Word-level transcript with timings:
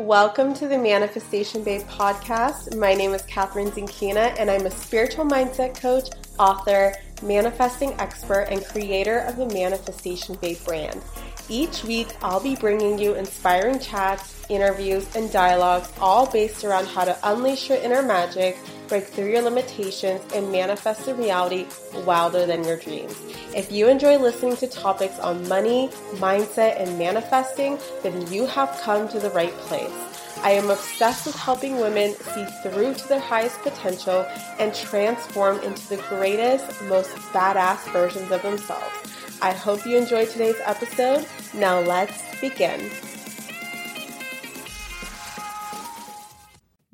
Welcome 0.00 0.54
to 0.54 0.66
the 0.66 0.78
Manifestation 0.78 1.62
Babe 1.62 1.82
podcast. 1.82 2.74
My 2.74 2.94
name 2.94 3.12
is 3.12 3.20
Kathrin 3.24 3.70
Zenkina, 3.70 4.34
and 4.38 4.50
I'm 4.50 4.64
a 4.64 4.70
spiritual 4.70 5.26
mindset 5.26 5.78
coach, 5.78 6.08
author, 6.38 6.94
manifesting 7.22 7.92
expert, 8.00 8.46
and 8.50 8.64
creator 8.64 9.18
of 9.18 9.36
the 9.36 9.44
Manifestation 9.48 10.36
Babe 10.36 10.56
brand. 10.64 11.02
Each 11.50 11.84
week, 11.84 12.16
I'll 12.22 12.40
be 12.40 12.56
bringing 12.56 12.98
you 12.98 13.12
inspiring 13.14 13.78
chats, 13.78 14.46
interviews, 14.48 15.06
and 15.14 15.30
dialogues, 15.30 15.92
all 16.00 16.26
based 16.26 16.64
around 16.64 16.86
how 16.86 17.04
to 17.04 17.18
unleash 17.22 17.68
your 17.68 17.76
inner 17.78 18.00
magic, 18.00 18.56
break 18.90 19.06
through 19.06 19.30
your 19.30 19.40
limitations, 19.40 20.20
and 20.34 20.52
manifest 20.52 21.08
a 21.08 21.14
reality 21.14 21.66
wilder 22.04 22.44
than 22.44 22.62
your 22.64 22.76
dreams. 22.76 23.16
If 23.56 23.72
you 23.72 23.88
enjoy 23.88 24.18
listening 24.18 24.56
to 24.56 24.66
topics 24.66 25.18
on 25.20 25.48
money, 25.48 25.88
mindset, 26.16 26.78
and 26.78 26.98
manifesting, 26.98 27.78
then 28.02 28.30
you 28.30 28.44
have 28.46 28.78
come 28.82 29.08
to 29.08 29.18
the 29.18 29.30
right 29.30 29.52
place. 29.52 29.94
I 30.42 30.50
am 30.52 30.70
obsessed 30.70 31.26
with 31.26 31.36
helping 31.36 31.80
women 31.80 32.14
see 32.14 32.44
through 32.62 32.94
to 32.94 33.08
their 33.08 33.20
highest 33.20 33.60
potential 33.62 34.26
and 34.58 34.74
transform 34.74 35.60
into 35.60 35.88
the 35.88 36.02
greatest, 36.08 36.82
most 36.84 37.10
badass 37.32 37.90
versions 37.92 38.30
of 38.30 38.42
themselves. 38.42 38.84
I 39.42 39.52
hope 39.52 39.86
you 39.86 39.96
enjoyed 39.96 40.28
today's 40.28 40.60
episode. 40.64 41.26
Now 41.54 41.80
let's 41.80 42.22
begin. 42.40 42.90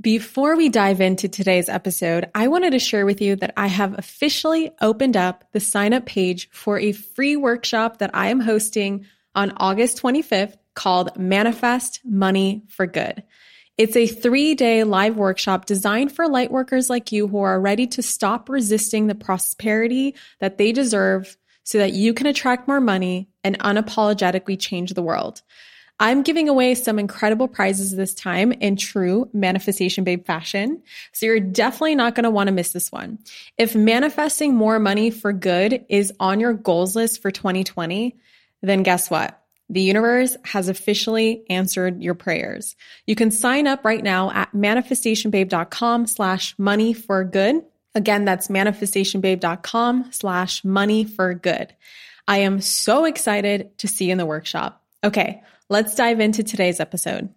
Before 0.07 0.55
we 0.55 0.69
dive 0.69 1.01
into 1.01 1.29
today's 1.29 1.69
episode, 1.69 2.31
I 2.33 2.47
wanted 2.47 2.71
to 2.71 2.79
share 2.79 3.05
with 3.05 3.21
you 3.21 3.35
that 3.35 3.53
I 3.57 3.67
have 3.67 3.99
officially 3.99 4.71
opened 4.81 5.17
up 5.17 5.43
the 5.51 5.59
sign 5.59 5.93
up 5.93 6.07
page 6.07 6.49
for 6.53 6.79
a 6.79 6.93
free 6.93 7.35
workshop 7.35 7.99
that 7.99 8.13
I 8.15 8.29
am 8.29 8.39
hosting 8.39 9.07
on 9.35 9.55
August 9.57 10.01
25th 10.01 10.59
called 10.75 11.19
Manifest 11.19 12.03
Money 12.05 12.63
for 12.69 12.87
Good. 12.87 13.25
It's 13.77 13.97
a 13.97 14.07
three 14.07 14.55
day 14.55 14.85
live 14.85 15.17
workshop 15.17 15.67
designed 15.67 16.13
for 16.13 16.29
light 16.29 16.53
workers 16.53 16.89
like 16.89 17.11
you 17.11 17.27
who 17.27 17.41
are 17.41 17.61
ready 17.61 17.89
to 17.89 18.01
stop 18.01 18.49
resisting 18.49 19.09
the 19.09 19.17
prosperity 19.17 20.15
that 20.39 20.57
they 20.57 20.71
deserve 20.71 21.37
so 21.65 21.79
that 21.79 21.95
you 21.95 22.15
can 22.15 22.29
attract 22.29 22.69
more 22.69 22.81
money 22.81 23.29
and 23.43 23.59
unapologetically 23.59 24.57
change 24.57 24.95
the 24.95 25.03
world. 25.03 25.43
I'm 25.99 26.23
giving 26.23 26.49
away 26.49 26.75
some 26.75 26.99
incredible 26.99 27.49
prizes 27.49 27.97
this 27.97 28.13
time 28.13 28.53
in 28.53 28.77
true 28.77 29.31
Manifestation 29.33 30.05
Babe 30.05 30.27
fashion. 30.27 30.83
So 31.13 31.25
you're 31.25 31.41
definitely 31.41 31.95
not 31.95 32.15
going 32.15 32.25
to 32.25 32.31
want 32.31 32.49
to 32.49 32.53
miss 32.53 32.73
this 32.73 32.93
one. 32.93 33.19
If 33.57 33.75
manifesting 33.75 34.55
more 34.55 34.79
money 34.79 35.11
for 35.11 35.33
good 35.33 35.87
is 35.89 36.13
on 36.21 36.39
your 36.39 36.53
goals 36.53 36.95
list 36.95 37.23
for 37.23 37.31
2020, 37.31 38.15
then 38.63 38.83
guess 38.83 39.09
what? 39.09 39.41
The 39.69 39.81
universe 39.81 40.37
has 40.45 40.69
officially 40.69 41.43
answered 41.51 42.03
your 42.03 42.15
prayers. 42.15 42.77
You 43.07 43.17
can 43.17 43.31
sign 43.31 43.67
up 43.67 43.85
right 43.85 44.03
now 44.03 44.31
at 44.31 44.53
manifestationbabe.com 44.53 46.07
slash 46.07 46.55
money 46.59 46.93
for 46.93 47.25
good. 47.25 47.65
Again, 47.95 48.27
that's 48.27 48.49
manifestationbabe.com 48.49 50.13
slash 50.13 50.63
money 50.63 51.05
for 51.05 51.35
good. 51.35 51.75
I 52.29 52.39
am 52.39 52.61
so 52.61 53.07
excited 53.07 53.77
to 53.79 53.89
see 53.89 54.07
you 54.07 54.13
in 54.13 54.19
the 54.19 54.27
workshop. 54.27 54.85
Okay, 55.03 55.43
let's 55.69 55.95
dive 55.95 56.21
into 56.21 56.43
today's 56.43 56.81
episode. 56.81 57.31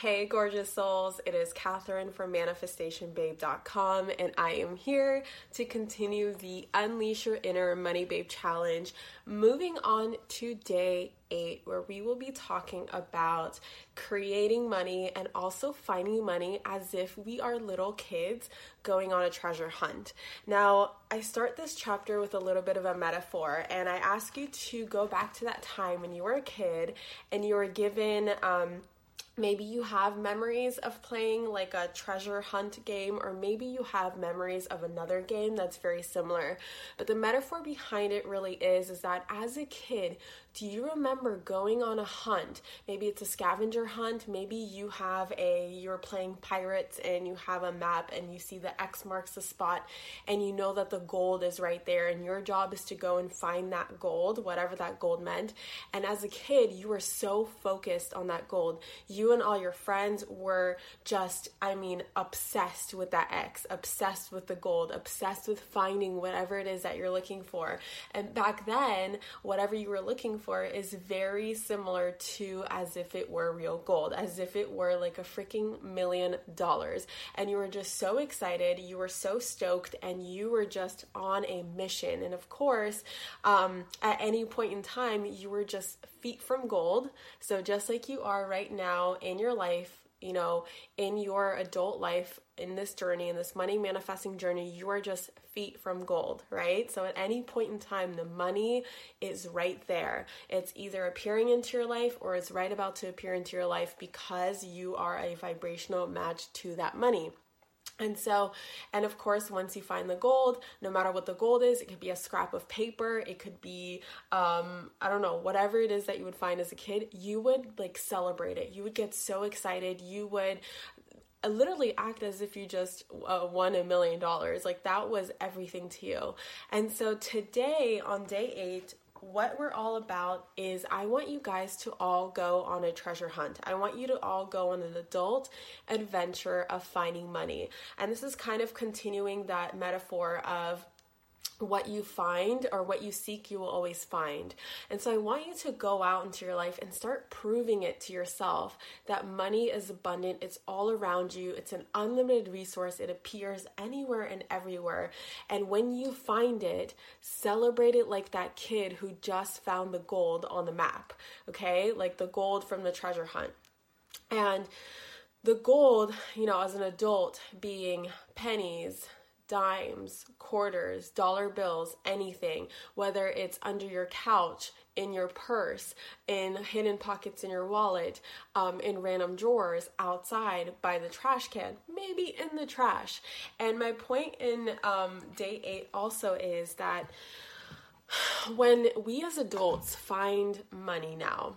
Hey, 0.00 0.24
gorgeous 0.24 0.72
souls. 0.72 1.20
It 1.26 1.34
is 1.34 1.52
Kathrin 1.52 2.10
from 2.10 2.32
ManifestationBabe.com, 2.32 4.10
and 4.18 4.32
I 4.38 4.52
am 4.52 4.74
here 4.74 5.24
to 5.52 5.66
continue 5.66 6.32
the 6.32 6.66
Unleash 6.72 7.26
Your 7.26 7.38
Inner 7.42 7.76
Money 7.76 8.06
Babe 8.06 8.26
Challenge. 8.26 8.94
Moving 9.26 9.76
on 9.84 10.16
to 10.26 10.54
day 10.54 11.12
eight, 11.30 11.60
where 11.66 11.82
we 11.82 12.00
will 12.00 12.14
be 12.14 12.30
talking 12.30 12.88
about 12.94 13.60
creating 13.94 14.70
money 14.70 15.12
and 15.14 15.28
also 15.34 15.70
finding 15.70 16.24
money 16.24 16.60
as 16.64 16.94
if 16.94 17.18
we 17.18 17.38
are 17.38 17.58
little 17.58 17.92
kids 17.92 18.48
going 18.82 19.12
on 19.12 19.24
a 19.24 19.28
treasure 19.28 19.68
hunt. 19.68 20.14
Now, 20.46 20.92
I 21.10 21.20
start 21.20 21.58
this 21.58 21.74
chapter 21.74 22.20
with 22.20 22.32
a 22.32 22.38
little 22.38 22.62
bit 22.62 22.78
of 22.78 22.86
a 22.86 22.94
metaphor, 22.94 23.64
and 23.68 23.86
I 23.86 23.96
ask 23.96 24.38
you 24.38 24.46
to 24.46 24.86
go 24.86 25.06
back 25.06 25.34
to 25.34 25.44
that 25.44 25.60
time 25.60 26.00
when 26.00 26.14
you 26.14 26.22
were 26.22 26.36
a 26.36 26.40
kid 26.40 26.94
and 27.30 27.44
you 27.44 27.54
were 27.54 27.68
given, 27.68 28.30
um, 28.42 28.80
Maybe 29.40 29.64
you 29.64 29.82
have 29.82 30.18
memories 30.18 30.76
of 30.76 31.00
playing 31.00 31.46
like 31.48 31.72
a 31.72 31.88
treasure 31.94 32.42
hunt 32.42 32.84
game, 32.84 33.18
or 33.22 33.32
maybe 33.32 33.64
you 33.64 33.84
have 33.84 34.18
memories 34.18 34.66
of 34.66 34.82
another 34.82 35.22
game 35.22 35.56
that's 35.56 35.78
very 35.78 36.02
similar. 36.02 36.58
But 36.98 37.06
the 37.06 37.14
metaphor 37.14 37.62
behind 37.62 38.12
it 38.12 38.26
really 38.26 38.52
is 38.52 38.90
is 38.90 39.00
that 39.00 39.24
as 39.30 39.56
a 39.56 39.64
kid, 39.64 40.18
do 40.52 40.66
you 40.66 40.90
remember 40.90 41.38
going 41.38 41.82
on 41.82 41.98
a 41.98 42.04
hunt? 42.04 42.60
Maybe 42.86 43.06
it's 43.06 43.22
a 43.22 43.24
scavenger 43.24 43.86
hunt. 43.86 44.28
Maybe 44.28 44.56
you 44.56 44.88
have 44.90 45.32
a, 45.38 45.70
you're 45.72 45.96
playing 45.96 46.34
pirates 46.42 46.98
and 47.02 47.26
you 47.26 47.36
have 47.46 47.62
a 47.62 47.72
map 47.72 48.10
and 48.14 48.32
you 48.32 48.38
see 48.38 48.58
the 48.58 48.78
X 48.80 49.04
marks 49.06 49.30
the 49.30 49.40
spot 49.40 49.86
and 50.26 50.44
you 50.44 50.52
know 50.52 50.74
that 50.74 50.90
the 50.90 50.98
gold 50.98 51.44
is 51.44 51.60
right 51.60 51.86
there 51.86 52.08
and 52.08 52.24
your 52.24 52.42
job 52.42 52.74
is 52.74 52.84
to 52.86 52.94
go 52.94 53.18
and 53.18 53.32
find 53.32 53.72
that 53.72 53.98
gold, 54.00 54.44
whatever 54.44 54.76
that 54.76 54.98
gold 54.98 55.22
meant. 55.22 55.54
And 55.94 56.04
as 56.04 56.24
a 56.24 56.28
kid, 56.28 56.72
you 56.72 56.88
were 56.88 57.00
so 57.00 57.46
focused 57.62 58.12
on 58.12 58.26
that 58.26 58.48
gold. 58.48 58.82
You 59.06 59.29
and 59.32 59.42
all 59.42 59.60
your 59.60 59.72
friends 59.72 60.24
were 60.28 60.76
just, 61.04 61.48
I 61.60 61.74
mean, 61.74 62.02
obsessed 62.16 62.94
with 62.94 63.10
that 63.12 63.28
X, 63.30 63.66
obsessed 63.70 64.32
with 64.32 64.46
the 64.46 64.54
gold, 64.54 64.90
obsessed 64.90 65.48
with 65.48 65.60
finding 65.60 66.16
whatever 66.16 66.58
it 66.58 66.66
is 66.66 66.82
that 66.82 66.96
you're 66.96 67.10
looking 67.10 67.42
for. 67.42 67.80
And 68.12 68.34
back 68.34 68.66
then, 68.66 69.18
whatever 69.42 69.74
you 69.74 69.88
were 69.88 70.00
looking 70.00 70.38
for 70.38 70.64
is 70.64 70.92
very 70.92 71.54
similar 71.54 72.12
to 72.12 72.64
as 72.70 72.96
if 72.96 73.14
it 73.14 73.30
were 73.30 73.52
real 73.52 73.78
gold, 73.78 74.12
as 74.12 74.38
if 74.38 74.56
it 74.56 74.70
were 74.70 74.96
like 74.96 75.18
a 75.18 75.22
freaking 75.22 75.82
million 75.82 76.36
dollars. 76.54 77.06
And 77.34 77.50
you 77.50 77.56
were 77.56 77.68
just 77.68 77.98
so 77.98 78.18
excited, 78.18 78.78
you 78.78 78.98
were 78.98 79.08
so 79.08 79.38
stoked, 79.38 79.94
and 80.02 80.26
you 80.26 80.50
were 80.50 80.66
just 80.66 81.04
on 81.14 81.44
a 81.46 81.62
mission. 81.62 82.22
And 82.22 82.34
of 82.34 82.48
course, 82.48 83.02
um, 83.44 83.84
at 84.02 84.18
any 84.20 84.44
point 84.44 84.72
in 84.72 84.82
time, 84.82 85.24
you 85.24 85.50
were 85.50 85.64
just 85.64 85.98
feet 86.20 86.42
from 86.42 86.68
gold. 86.68 87.10
So 87.40 87.62
just 87.62 87.88
like 87.88 88.08
you 88.08 88.20
are 88.22 88.46
right 88.48 88.72
now 88.72 89.16
in 89.20 89.38
your 89.38 89.54
life, 89.54 90.00
you 90.20 90.32
know, 90.32 90.64
in 90.98 91.16
your 91.16 91.54
adult 91.56 91.98
life, 91.98 92.38
in 92.58 92.74
this 92.74 92.92
journey, 92.92 93.30
in 93.30 93.36
this 93.36 93.56
money 93.56 93.78
manifesting 93.78 94.36
journey, 94.36 94.70
you 94.70 94.88
are 94.90 95.00
just 95.00 95.30
feet 95.54 95.80
from 95.80 96.04
gold, 96.04 96.42
right? 96.50 96.90
So 96.90 97.04
at 97.04 97.16
any 97.16 97.42
point 97.42 97.72
in 97.72 97.78
time, 97.78 98.14
the 98.14 98.26
money 98.26 98.84
is 99.20 99.48
right 99.48 99.80
there. 99.86 100.26
It's 100.48 100.72
either 100.76 101.06
appearing 101.06 101.48
into 101.48 101.78
your 101.78 101.86
life 101.86 102.18
or 102.20 102.36
it's 102.36 102.50
right 102.50 102.70
about 102.70 102.96
to 102.96 103.08
appear 103.08 103.34
into 103.34 103.56
your 103.56 103.66
life 103.66 103.96
because 103.98 104.62
you 104.62 104.94
are 104.96 105.18
a 105.18 105.34
vibrational 105.36 106.06
match 106.06 106.52
to 106.54 106.76
that 106.76 106.96
money. 106.96 107.30
And 108.00 108.18
so, 108.18 108.52
and 108.92 109.04
of 109.04 109.18
course, 109.18 109.50
once 109.50 109.76
you 109.76 109.82
find 109.82 110.10
the 110.10 110.16
gold, 110.16 110.64
no 110.80 110.90
matter 110.90 111.12
what 111.12 111.26
the 111.26 111.34
gold 111.34 111.62
is, 111.62 111.80
it 111.80 111.88
could 111.88 112.00
be 112.00 112.10
a 112.10 112.16
scrap 112.16 112.54
of 112.54 112.68
paper, 112.68 113.18
it 113.18 113.38
could 113.38 113.60
be, 113.60 114.02
um, 114.32 114.90
I 115.00 115.08
don't 115.08 115.22
know, 115.22 115.36
whatever 115.36 115.78
it 115.78 115.90
is 115.90 116.06
that 116.06 116.18
you 116.18 116.24
would 116.24 116.34
find 116.34 116.60
as 116.60 116.72
a 116.72 116.76
kid, 116.76 117.08
you 117.12 117.40
would 117.40 117.78
like 117.78 117.98
celebrate 117.98 118.58
it. 118.58 118.72
You 118.72 118.82
would 118.82 118.94
get 118.94 119.14
so 119.14 119.44
excited. 119.44 120.00
You 120.00 120.26
would 120.28 120.60
literally 121.48 121.94
act 121.96 122.22
as 122.22 122.40
if 122.40 122.56
you 122.56 122.66
just 122.66 123.04
uh, 123.26 123.46
won 123.50 123.74
a 123.74 123.84
million 123.84 124.20
dollars. 124.20 124.64
Like 124.64 124.82
that 124.84 125.08
was 125.08 125.30
everything 125.40 125.88
to 125.90 126.06
you. 126.06 126.34
And 126.70 126.92
so 126.92 127.14
today 127.14 128.00
on 128.04 128.24
day 128.24 128.52
eight, 128.56 128.94
what 129.20 129.58
we're 129.58 129.72
all 129.72 129.96
about 129.96 130.48
is 130.56 130.86
I 130.90 131.06
want 131.06 131.28
you 131.28 131.40
guys 131.42 131.76
to 131.78 131.92
all 132.00 132.30
go 132.30 132.62
on 132.62 132.84
a 132.84 132.92
treasure 132.92 133.28
hunt. 133.28 133.58
I 133.64 133.74
want 133.74 133.98
you 133.98 134.06
to 134.08 134.20
all 134.22 134.46
go 134.46 134.70
on 134.70 134.82
an 134.82 134.96
adult 134.96 135.50
adventure 135.88 136.66
of 136.70 136.82
finding 136.82 137.30
money. 137.30 137.70
And 137.98 138.10
this 138.10 138.22
is 138.22 138.34
kind 138.34 138.62
of 138.62 138.74
continuing 138.74 139.46
that 139.46 139.76
metaphor 139.76 140.38
of 140.38 140.84
what 141.60 141.88
you 141.88 142.02
find 142.02 142.66
or 142.72 142.82
what 142.82 143.02
you 143.02 143.12
seek, 143.12 143.50
you 143.50 143.58
will 143.58 143.68
always 143.68 144.04
find. 144.04 144.54
And 144.90 145.00
so 145.00 145.12
I 145.12 145.18
want 145.18 145.46
you 145.46 145.54
to 145.54 145.72
go 145.72 146.02
out 146.02 146.24
into 146.24 146.44
your 146.44 146.54
life 146.54 146.78
and 146.80 146.92
start 146.92 147.30
proving 147.30 147.82
it 147.82 148.00
to 148.02 148.12
yourself 148.12 148.78
that 149.06 149.26
money 149.26 149.66
is 149.66 149.90
abundant, 149.90 150.38
it's 150.40 150.58
all 150.66 150.90
around 150.90 151.34
you, 151.34 151.50
it's 151.52 151.72
an 151.72 151.84
unlimited 151.94 152.48
resource, 152.48 152.98
it 152.98 153.10
appears 153.10 153.66
anywhere 153.78 154.22
and 154.22 154.44
everywhere. 154.50 155.10
And 155.48 155.68
when 155.68 155.92
you 155.92 156.12
find 156.12 156.62
it, 156.62 156.94
celebrate 157.20 157.94
it 157.94 158.08
like 158.08 158.30
that 158.30 158.56
kid 158.56 158.94
who 158.94 159.12
just 159.20 159.62
found 159.62 159.92
the 159.92 159.98
gold 159.98 160.46
on 160.50 160.64
the 160.64 160.72
map, 160.72 161.12
okay? 161.48 161.92
Like 161.92 162.16
the 162.16 162.26
gold 162.28 162.66
from 162.66 162.82
the 162.82 162.92
treasure 162.92 163.26
hunt. 163.26 163.50
And 164.30 164.66
the 165.42 165.54
gold, 165.54 166.14
you 166.34 166.46
know, 166.46 166.60
as 166.60 166.74
an 166.74 166.82
adult 166.82 167.40
being 167.60 168.08
pennies, 168.34 169.06
dimes, 169.50 170.24
quarters, 170.38 171.10
dollar 171.10 171.48
bills, 171.48 171.96
anything, 172.04 172.68
whether 172.94 173.26
it's 173.26 173.58
under 173.62 173.84
your 173.84 174.06
couch, 174.06 174.70
in 174.94 175.12
your 175.12 175.26
purse, 175.26 175.96
in 176.28 176.54
hidden 176.54 176.96
pockets 176.96 177.42
in 177.42 177.50
your 177.50 177.66
wallet, 177.66 178.20
um, 178.54 178.80
in 178.80 179.00
random 179.00 179.34
drawers, 179.34 179.90
outside 179.98 180.72
by 180.82 180.98
the 180.98 181.08
trash 181.08 181.48
can, 181.48 181.74
maybe 181.92 182.36
in 182.40 182.56
the 182.56 182.64
trash. 182.64 183.20
And 183.58 183.76
my 183.76 183.90
point 183.90 184.36
in 184.38 184.70
um, 184.84 185.18
day 185.34 185.60
eight 185.64 185.88
also 185.92 186.34
is 186.34 186.74
that 186.74 187.10
when 188.54 188.88
we 189.04 189.24
as 189.24 189.36
adults 189.36 189.96
find 189.96 190.62
money 190.70 191.16
now, 191.16 191.56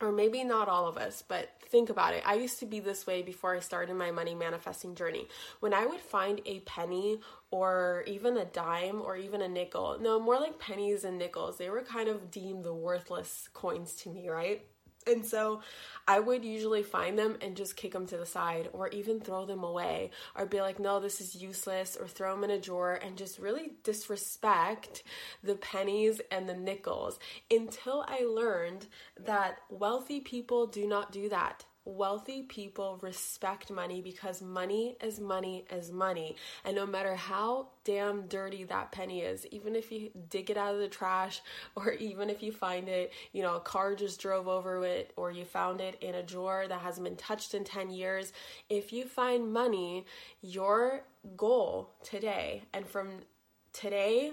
or 0.00 0.12
maybe 0.12 0.44
not 0.44 0.68
all 0.68 0.86
of 0.86 0.96
us, 0.96 1.22
but 1.26 1.50
think 1.70 1.90
about 1.90 2.14
it. 2.14 2.22
I 2.24 2.34
used 2.34 2.60
to 2.60 2.66
be 2.66 2.80
this 2.80 3.06
way 3.06 3.22
before 3.22 3.54
I 3.54 3.60
started 3.60 3.94
my 3.94 4.10
money 4.10 4.34
manifesting 4.34 4.94
journey. 4.94 5.28
When 5.60 5.74
I 5.74 5.86
would 5.86 6.00
find 6.00 6.40
a 6.46 6.60
penny 6.60 7.20
or 7.50 8.04
even 8.06 8.36
a 8.36 8.44
dime 8.44 9.00
or 9.02 9.16
even 9.16 9.42
a 9.42 9.48
nickel, 9.48 9.98
no, 10.00 10.20
more 10.20 10.38
like 10.38 10.58
pennies 10.58 11.04
and 11.04 11.18
nickels, 11.18 11.58
they 11.58 11.70
were 11.70 11.82
kind 11.82 12.08
of 12.08 12.30
deemed 12.30 12.64
the 12.64 12.74
worthless 12.74 13.48
coins 13.52 13.94
to 13.96 14.10
me, 14.10 14.28
right? 14.28 14.64
And 15.08 15.24
so 15.24 15.62
I 16.06 16.20
would 16.20 16.44
usually 16.44 16.82
find 16.82 17.18
them 17.18 17.36
and 17.40 17.56
just 17.56 17.76
kick 17.76 17.92
them 17.92 18.06
to 18.06 18.16
the 18.16 18.26
side 18.26 18.68
or 18.72 18.88
even 18.88 19.20
throw 19.20 19.44
them 19.44 19.62
away 19.62 20.10
or 20.36 20.46
be 20.46 20.60
like, 20.60 20.78
no, 20.78 21.00
this 21.00 21.20
is 21.20 21.34
useless 21.34 21.96
or 21.98 22.06
throw 22.06 22.34
them 22.34 22.44
in 22.44 22.50
a 22.50 22.60
drawer 22.60 22.94
and 22.94 23.16
just 23.16 23.38
really 23.38 23.72
disrespect 23.82 25.02
the 25.42 25.54
pennies 25.54 26.20
and 26.30 26.48
the 26.48 26.54
nickels. 26.54 27.18
Until 27.50 28.04
I 28.08 28.20
learned 28.24 28.86
that 29.24 29.58
wealthy 29.68 30.20
people 30.20 30.66
do 30.66 30.86
not 30.86 31.12
do 31.12 31.28
that 31.28 31.64
wealthy 31.88 32.42
people 32.42 32.98
respect 33.02 33.70
money 33.70 34.00
because 34.02 34.42
money 34.42 34.96
is 35.02 35.18
money 35.18 35.64
is 35.70 35.90
money. 35.90 36.36
And 36.64 36.76
no 36.76 36.86
matter 36.86 37.14
how 37.14 37.68
damn 37.84 38.26
dirty 38.26 38.64
that 38.64 38.92
penny 38.92 39.22
is, 39.22 39.46
even 39.46 39.74
if 39.74 39.90
you 39.90 40.10
dig 40.28 40.50
it 40.50 40.56
out 40.56 40.74
of 40.74 40.80
the 40.80 40.88
trash 40.88 41.40
or 41.74 41.92
even 41.92 42.30
if 42.30 42.42
you 42.42 42.52
find 42.52 42.88
it, 42.88 43.12
you 43.32 43.42
know, 43.42 43.56
a 43.56 43.60
car 43.60 43.94
just 43.94 44.20
drove 44.20 44.46
over 44.46 44.84
it 44.84 45.12
or 45.16 45.30
you 45.30 45.44
found 45.44 45.80
it 45.80 45.96
in 46.00 46.14
a 46.14 46.22
drawer 46.22 46.66
that 46.68 46.80
hasn't 46.80 47.04
been 47.04 47.16
touched 47.16 47.54
in 47.54 47.64
10 47.64 47.90
years, 47.90 48.32
if 48.68 48.92
you 48.92 49.04
find 49.04 49.52
money, 49.52 50.04
your 50.42 51.02
goal 51.36 51.90
today 52.04 52.62
and 52.72 52.86
from 52.86 53.08
today 53.72 54.32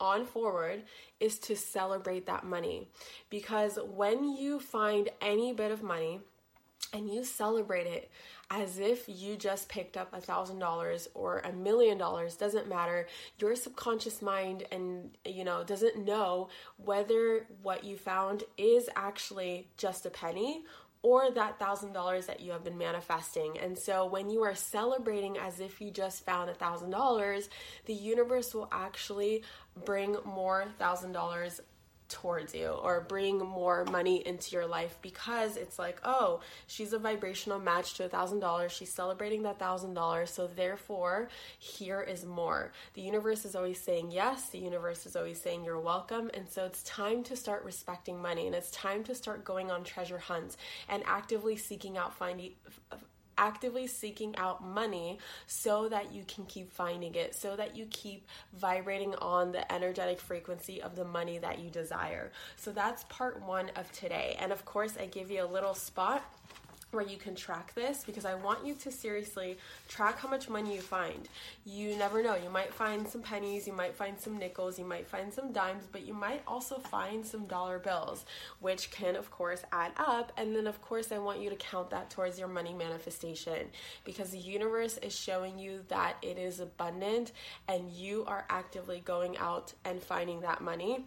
on 0.00 0.26
forward 0.26 0.82
is 1.20 1.38
to 1.38 1.54
celebrate 1.56 2.26
that 2.26 2.44
money 2.44 2.88
because 3.30 3.78
when 3.94 4.36
you 4.36 4.58
find 4.58 5.08
any 5.20 5.52
bit 5.52 5.70
of 5.70 5.82
money 5.82 6.20
and 6.92 7.08
you 7.08 7.24
celebrate 7.24 7.86
it 7.86 8.10
as 8.50 8.78
if 8.78 9.08
you 9.08 9.36
just 9.36 9.68
picked 9.68 9.96
up 9.96 10.12
a 10.12 10.20
thousand 10.20 10.58
dollars 10.58 11.08
or 11.14 11.38
a 11.38 11.52
million 11.52 11.96
dollars 11.96 12.36
doesn't 12.36 12.68
matter 12.68 13.06
your 13.38 13.56
subconscious 13.56 14.20
mind 14.20 14.64
and 14.70 15.16
you 15.24 15.42
know 15.42 15.64
doesn't 15.64 16.04
know 16.04 16.48
whether 16.76 17.46
what 17.62 17.82
you 17.82 17.96
found 17.96 18.44
is 18.58 18.90
actually 18.94 19.68
just 19.78 20.04
a 20.04 20.10
penny 20.10 20.62
or 21.02 21.30
that 21.32 21.58
thousand 21.58 21.92
dollars 21.92 22.26
that 22.26 22.40
you 22.40 22.52
have 22.52 22.62
been 22.62 22.78
manifesting. 22.78 23.58
And 23.58 23.76
so 23.76 24.06
when 24.06 24.30
you 24.30 24.42
are 24.42 24.54
celebrating 24.54 25.36
as 25.36 25.58
if 25.58 25.80
you 25.80 25.90
just 25.90 26.24
found 26.24 26.48
a 26.48 26.54
thousand 26.54 26.90
dollars, 26.90 27.48
the 27.86 27.94
universe 27.94 28.54
will 28.54 28.68
actually 28.70 29.42
bring 29.84 30.16
more 30.24 30.66
thousand 30.78 31.12
dollars 31.12 31.60
towards 32.12 32.54
you 32.54 32.68
or 32.68 33.00
bring 33.00 33.38
more 33.38 33.84
money 33.86 34.24
into 34.26 34.52
your 34.52 34.66
life 34.66 34.98
because 35.02 35.56
it's 35.56 35.78
like, 35.78 35.98
oh, 36.04 36.40
she's 36.66 36.92
a 36.92 36.98
vibrational 36.98 37.58
match 37.58 37.94
to 37.94 38.04
a 38.04 38.08
thousand 38.08 38.40
dollars. 38.40 38.70
She's 38.70 38.92
celebrating 38.92 39.42
that 39.42 39.58
thousand 39.58 39.94
dollars. 39.94 40.30
So 40.30 40.46
therefore, 40.46 41.28
here 41.58 42.02
is 42.02 42.24
more. 42.24 42.72
The 42.94 43.02
universe 43.02 43.44
is 43.44 43.56
always 43.56 43.80
saying 43.80 44.12
yes. 44.12 44.50
The 44.50 44.58
universe 44.58 45.06
is 45.06 45.16
always 45.16 45.40
saying 45.40 45.64
you're 45.64 45.80
welcome. 45.80 46.30
And 46.34 46.48
so 46.48 46.64
it's 46.64 46.82
time 46.82 47.22
to 47.24 47.36
start 47.36 47.64
respecting 47.64 48.20
money 48.20 48.46
and 48.46 48.54
it's 48.54 48.70
time 48.70 49.02
to 49.04 49.14
start 49.14 49.44
going 49.44 49.70
on 49.70 49.82
treasure 49.82 50.18
hunts 50.18 50.56
and 50.88 51.02
actively 51.06 51.56
seeking 51.56 51.96
out 51.96 52.14
finding 52.14 52.52
actively 53.38 53.86
seeking 53.86 54.36
out 54.36 54.64
money 54.64 55.18
so 55.46 55.88
that 55.88 56.12
you 56.12 56.24
can 56.26 56.44
keep 56.46 56.72
finding 56.72 57.14
it, 57.14 57.34
so 57.34 57.56
that 57.56 57.76
you 57.76 57.86
keep 57.90 58.26
vibrating 58.52 59.14
on 59.16 59.52
the 59.52 59.72
energetic 59.72 60.20
frequency 60.20 60.80
of 60.82 60.96
the 60.96 61.04
money 61.04 61.38
that 61.38 61.58
you 61.58 61.70
desire. 61.70 62.30
So 62.56 62.72
that's 62.72 63.04
part 63.04 63.42
one 63.42 63.70
of 63.76 63.90
today. 63.92 64.36
And 64.38 64.52
of 64.52 64.64
course, 64.64 64.96
I 65.00 65.06
give 65.06 65.30
you 65.30 65.42
a 65.42 65.46
little 65.46 65.74
spot 65.74 66.24
where 66.92 67.04
you 67.04 67.16
can 67.16 67.34
track 67.34 67.74
this 67.74 68.04
because 68.04 68.24
I 68.24 68.34
want 68.34 68.66
you 68.66 68.74
to 68.74 68.92
seriously 68.92 69.56
track 69.88 70.18
how 70.18 70.28
much 70.28 70.48
money 70.48 70.74
you 70.74 70.80
find. 70.80 71.28
You 71.64 71.96
never 71.96 72.22
know. 72.22 72.36
You 72.36 72.50
might 72.50 72.72
find 72.72 73.08
some 73.08 73.22
pennies, 73.22 73.66
you 73.66 73.72
might 73.72 73.94
find 73.94 74.18
some 74.18 74.38
nickels, 74.38 74.78
you 74.78 74.84
might 74.84 75.08
find 75.08 75.32
some 75.32 75.52
dimes, 75.52 75.84
but 75.90 76.06
you 76.06 76.14
might 76.14 76.42
also 76.46 76.78
find 76.78 77.24
some 77.24 77.46
dollar 77.46 77.78
bills, 77.78 78.26
which 78.60 78.90
can, 78.90 79.16
of 79.16 79.30
course, 79.30 79.62
add 79.72 79.92
up. 79.96 80.32
And 80.36 80.54
then, 80.54 80.66
of 80.66 80.80
course, 80.82 81.12
I 81.12 81.18
want 81.18 81.40
you 81.40 81.50
to 81.50 81.56
count 81.56 81.90
that 81.90 82.10
towards 82.10 82.38
your 82.38 82.48
money 82.48 82.74
manifestation 82.74 83.68
because 84.04 84.30
the 84.30 84.38
universe 84.38 84.98
is 84.98 85.14
showing 85.14 85.58
you 85.58 85.80
that 85.88 86.16
it 86.22 86.38
is 86.38 86.60
abundant 86.60 87.32
and 87.68 87.90
you 87.90 88.24
are 88.26 88.44
actively 88.50 89.02
going 89.04 89.38
out 89.38 89.72
and 89.84 90.02
finding 90.02 90.40
that 90.42 90.60
money 90.60 91.04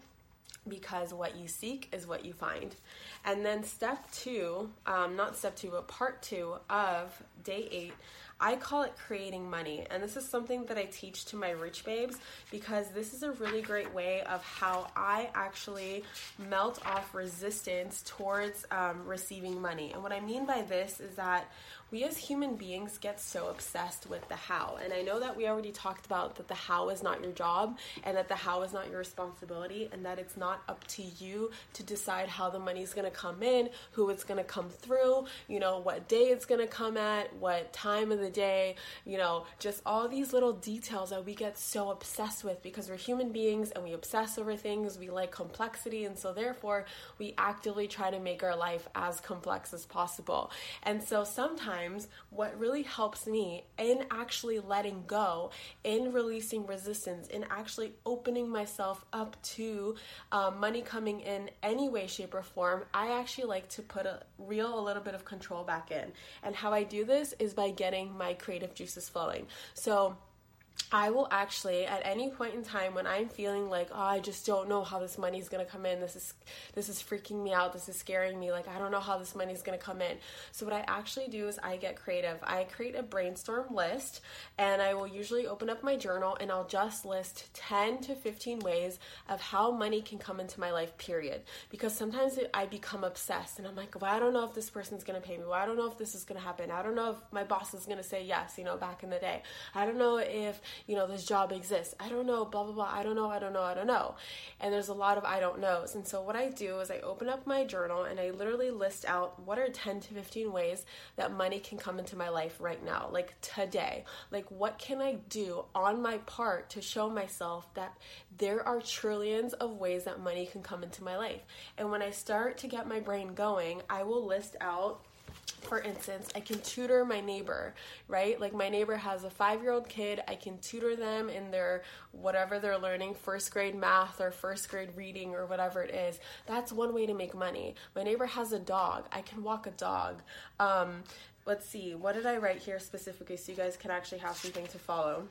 because 0.68 1.14
what 1.14 1.36
you 1.36 1.48
seek 1.48 1.90
is 1.92 2.08
what 2.08 2.26
you 2.26 2.34
find. 2.34 2.76
And 3.24 3.46
then 3.46 3.64
step 3.64 4.10
two, 4.12 4.70
um, 4.86 5.16
not 5.16 5.36
step 5.36 5.56
two, 5.56 5.70
but 5.72 5.88
part 5.88 6.22
two 6.22 6.56
of 6.70 7.22
day 7.44 7.68
eight, 7.72 7.94
I 8.40 8.58
call 8.58 8.84
it 8.84 8.94
creating 8.98 9.50
money. 9.50 9.86
And 9.90 10.04
this 10.04 10.18
is 10.18 10.28
something 10.28 10.66
that 10.66 10.78
I 10.78 10.86
teach 10.86 11.26
to 11.26 11.36
my 11.36 11.52
rich 11.52 11.86
babes 11.86 12.18
because 12.52 12.90
this 12.90 13.14
is 13.14 13.24
a 13.24 13.32
really 13.32 13.62
great 13.62 13.94
way 13.94 14.24
of 14.24 14.44
how 14.44 14.88
I 14.96 15.30
actually 15.34 16.04
melt 16.50 16.86
off 16.86 17.16
resistance 17.16 18.04
towards 18.06 18.66
um, 18.72 19.06
receiving 19.06 19.62
money. 19.62 19.92
And 19.94 20.04
what 20.04 20.12
I 20.12 20.20
mean 20.20 20.46
by 20.46 20.64
this 20.64 21.00
is 21.00 21.16
that 21.16 21.50
we 21.92 22.04
as 22.04 22.18
human 22.18 22.56
beings 22.56 22.98
get 22.98 23.22
so 23.22 23.48
obsessed 23.48 24.10
with 24.10 24.28
the 24.28 24.36
how. 24.36 24.78
And 24.84 24.92
I 24.92 25.02
know 25.02 25.20
that 25.20 25.38
we 25.38 25.48
already 25.48 25.72
talked 25.72 26.06
about 26.06 26.36
that 26.36 26.48
the 26.48 26.56
how 26.56 26.90
is 26.90 27.04
not 27.04 27.22
your 27.22 27.32
job 27.32 27.78
and 28.04 28.18
that 28.18 28.28
the 28.28 28.36
how 28.36 28.64
is 28.64 28.74
not 28.74 28.90
your 28.90 28.98
responsibility 28.98 29.88
and 29.94 30.04
that 30.06 30.18
it's 30.18 30.36
not 30.36 30.62
up 30.68 30.86
to 30.88 31.04
you 31.04 31.52
to 31.74 31.84
decide 31.84 32.28
how 32.28 32.50
the 32.50 32.60
money 32.60 32.82
is 32.82 32.94
going 32.94 33.10
to 33.10 33.16
come 33.16 33.44
in, 33.44 33.70
who 33.92 34.10
it's 34.10 34.24
going 34.24 34.40
to 34.40 34.44
come 34.44 34.70
through, 34.70 35.26
you 35.48 35.60
know, 35.60 35.80
what 35.80 36.08
day 36.08 36.26
it's 36.26 36.46
going 36.46 36.60
to 36.60 36.68
come 36.68 36.98
at, 36.98 37.34
what 37.38 37.72
time 37.72 38.12
of 38.12 38.20
the 38.20 38.25
day, 38.30 38.76
you 39.06 39.18
know, 39.18 39.46
just 39.60 39.82
all 39.86 40.08
these 40.08 40.34
little 40.34 40.54
details 40.54 41.10
that 41.10 41.26
we 41.26 41.36
get 41.36 41.58
so 41.58 41.92
obsessed 41.92 42.44
with 42.44 42.62
because 42.62 42.90
we're 42.90 42.98
human 42.98 43.32
beings 43.32 43.72
and 43.72 43.84
we 43.84 43.94
obsess 43.94 44.38
over 44.38 44.56
things, 44.56 44.98
we 44.98 45.10
like 45.10 45.32
complexity 45.32 46.06
and 46.06 46.18
so 46.18 46.34
therefore 46.34 46.86
we 47.18 47.34
actively 47.38 47.88
try 47.88 48.10
to 48.10 48.20
make 48.20 48.44
our 48.44 48.56
life 48.56 48.88
as 48.96 49.20
complex 49.20 49.74
as 49.74 49.86
possible. 49.86 50.52
And 50.84 51.02
so 51.02 51.24
sometimes 51.24 52.08
what 52.30 52.58
really 52.60 52.84
helps 52.84 53.28
me 53.28 53.66
in 53.78 54.06
actually 54.12 54.60
letting 54.60 55.04
go, 55.08 55.52
in 55.84 56.12
releasing 56.12 56.66
resistance, 56.66 57.28
in 57.28 57.46
actually 57.50 57.94
opening 58.06 58.50
myself 58.50 59.06
up 59.14 59.42
to 59.44 59.96
um, 60.32 60.60
money 60.60 60.82
coming 60.82 61.22
in 61.22 61.50
any 61.64 61.90
way, 61.90 62.08
shape, 62.08 62.34
or 62.34 62.44
form, 62.44 62.84
I 62.94 63.20
actually 63.20 63.46
like 63.46 63.70
to 63.70 63.82
put 63.82 64.06
a 64.06 64.22
real, 64.38 64.78
a 64.80 64.82
little 64.82 65.04
bit 65.04 65.16
of 65.16 65.26
control 65.26 65.64
back 65.64 65.92
in. 65.92 66.12
And 66.44 66.56
how 66.56 66.72
I 66.72 66.84
do 66.84 67.06
this 67.06 67.34
is 67.40 67.54
by 67.54 67.72
getting 67.72 68.15
my 68.18 68.34
creative 68.34 68.74
juices 68.74 69.10
flowing. 69.10 69.48
So, 69.74 70.18
I 70.92 71.10
will 71.10 71.28
actually 71.32 71.86
at 71.86 72.02
any 72.06 72.30
point 72.30 72.54
in 72.54 72.64
time 72.64 72.94
when 72.94 73.08
I'm 73.08 73.28
feeling 73.28 73.70
like 73.70 73.90
oh 73.92 74.00
I 74.00 74.20
just 74.20 74.46
don't 74.46 74.70
know 74.70 74.84
how 74.84 75.00
this 75.00 75.18
money 75.18 75.40
is 75.40 75.50
going 75.50 75.66
to 75.66 75.70
come 75.70 75.86
in. 75.86 76.00
This 76.00 76.16
is 76.16 76.34
this 76.74 76.90
is 76.90 77.02
freaking 77.02 77.44
me 77.44 77.54
out. 77.54 77.74
This 77.74 77.90
is 77.90 77.96
scaring 77.96 78.40
me. 78.40 78.52
Like 78.52 78.68
I 78.68 78.78
don't 78.78 78.92
know 78.92 79.00
how 79.00 79.18
this 79.18 79.36
money 79.36 79.54
is 79.54 79.62
going 79.62 79.78
to 79.78 79.84
come 79.84 80.02
in. 80.02 80.18
So 80.52 80.66
what 80.66 80.74
I 80.74 80.86
actually 80.88 81.28
do 81.28 81.48
is 81.48 81.60
I 81.64 81.78
get 81.78 81.96
creative. 81.96 82.38
I 82.44 82.66
create 82.66 82.96
a 82.96 83.04
brainstorm 83.04 83.74
list 83.74 84.22
and 84.58 84.82
I 84.82 84.94
will 84.94 85.08
usually 85.08 85.48
open 85.48 85.70
up 85.70 85.82
my 85.82 85.96
journal 85.96 86.38
and 86.40 86.52
I'll 86.52 86.68
just 86.68 87.06
list 87.06 87.50
10 87.54 88.02
to 88.02 88.16
15 88.16 88.60
ways 88.60 89.00
of 89.28 89.42
how 89.42 89.72
money 89.72 90.02
can 90.02 90.20
come 90.20 90.40
into 90.40 90.60
my 90.60 90.72
life 90.72 90.98
period. 90.98 91.42
Because 91.70 91.96
sometimes 91.96 92.38
I 92.54 92.68
become 92.68 93.04
obsessed 93.04 93.58
and 93.58 93.68
I'm 93.68 93.76
like 93.76 94.00
well 94.00 94.14
I 94.14 94.20
don't 94.20 94.34
know 94.34 94.46
if 94.46 94.54
this 94.54 94.70
person's 94.70 95.04
to 95.04 95.14
pay 95.20 95.38
me. 95.38 95.44
Well 95.44 95.54
I 95.54 95.66
don't 95.66 95.78
know 95.78 95.88
if 95.88 95.98
this 95.98 96.14
is 96.14 96.26
to 96.26 96.40
happen. 96.40 96.70
I 96.70 96.84
don't 96.84 96.96
know 96.96 97.12
if 97.12 97.18
my 97.32 97.44
boss 97.44 97.74
is 97.74 97.86
to 97.86 98.04
say 98.04 98.24
yes 98.24 98.56
you 98.58 98.64
know 98.64 98.78
back 98.78 99.04
in 99.04 99.10
the 99.10 99.20
day. 99.20 99.42
I 99.74 99.86
don't 99.86 99.98
know 99.98 100.18
if 100.18 100.62
you 100.88 100.96
know, 100.96 101.08
this 101.08 101.26
job 101.26 101.52
exists. 101.52 101.96
I 102.00 102.10
don't 102.10 102.28
know, 102.28 102.46
blah, 102.46 102.64
blah, 102.64 102.74
blah. 102.74 102.92
I 102.92 103.04
don't 103.04 103.16
know, 103.16 103.30
I 103.30 103.40
don't 103.40 103.54
know, 103.54 103.64
I 103.64 103.74
don't 103.74 103.88
know. 103.88 104.16
And 104.60 104.74
there's 104.74 104.90
a 104.90 104.94
lot 104.94 105.18
of 105.18 105.26
I 105.26 105.40
don't 105.40 105.60
knows. 105.66 105.96
And 105.96 106.08
so 106.08 106.22
what 106.22 106.36
I 106.36 106.50
do 106.50 106.80
is 106.80 106.92
I 106.92 107.00
open 107.00 107.28
up 107.28 107.48
my 107.48 107.66
journal 107.66 108.04
and 108.04 108.20
I 108.20 108.30
literally 108.30 108.72
list 108.72 109.06
out 109.06 109.42
what 109.42 109.58
are 109.58 109.68
10 109.68 110.00
to 110.02 110.14
15 110.14 110.52
ways 110.52 110.86
that 111.16 111.34
money 111.34 111.60
can 111.60 111.78
come 111.78 112.00
into 112.00 112.16
my 112.16 112.30
life 112.30 112.58
right 112.60 112.84
now, 112.84 113.10
like 113.12 113.40
today. 113.42 114.06
Like, 114.32 114.50
what 114.50 114.78
can 114.78 115.02
I 115.02 115.18
do 115.30 115.66
on 115.74 116.02
my 116.02 116.18
part 116.20 116.70
to 116.72 116.82
show 116.82 117.10
myself 117.10 117.74
that 117.74 117.98
there 118.38 118.66
are 118.66 118.82
trillions 118.82 119.54
of 119.54 119.78
ways 119.78 120.04
that 120.04 120.20
money 120.20 120.46
can 120.46 120.62
come 120.62 120.84
into 120.84 121.04
my 121.04 121.18
life? 121.18 121.42
And 121.78 121.92
when 121.92 122.02
I 122.02 122.12
start 122.12 122.58
to 122.60 122.68
get 122.68 122.88
my 122.88 123.00
brain 123.00 123.34
going, 123.34 123.82
I 123.90 124.04
will 124.04 124.26
list 124.26 124.56
out 124.62 125.06
for 125.66 125.82
instance, 125.82 126.30
I 126.36 126.40
can 126.40 126.60
tutor 126.62 127.04
my 127.06 127.22
neighbor, 127.22 127.74
right? 128.08 128.40
Like 128.40 128.54
my 128.54 128.70
neighbor 128.70 128.96
has 128.96 129.24
a 129.24 129.30
five 129.30 129.62
year 129.62 129.72
old 129.72 129.90
kid, 129.90 130.22
I 130.28 130.36
can 130.36 130.58
tutor 130.60 130.96
them 130.96 131.30
in 131.30 131.52
their 131.52 131.84
whatever 132.12 132.60
they're 132.60 132.78
learning, 132.78 133.16
first 133.16 133.52
grade 133.52 133.76
math 133.76 134.22
or 134.22 134.32
first 134.32 134.70
grade 134.70 134.90
reading 134.96 135.34
or 135.34 135.46
whatever 135.46 135.84
it 135.84 135.94
is. 135.94 136.20
That's 136.46 136.72
one 136.72 136.94
way 136.94 137.06
to 137.06 137.14
make 137.14 137.36
money. 137.36 137.76
My 137.96 138.04
neighbor 138.04 138.26
has 138.26 138.52
a 138.52 138.60
dog, 138.60 139.08
I 139.12 139.22
can 139.22 139.44
walk 139.44 139.68
a 139.68 139.72
dog. 139.72 140.22
Um, 140.60 141.04
let's 141.46 141.68
see, 141.68 141.96
what 141.96 142.16
did 142.16 142.26
I 142.26 142.38
write 142.38 142.60
here 142.60 142.80
specifically 142.80 143.38
so 143.38 143.52
you 143.52 143.58
guys 143.58 143.78
can 143.78 143.92
actually 143.92 144.20
have 144.20 144.36
something 144.36 144.68
to 144.68 144.78
follow? 144.78 145.28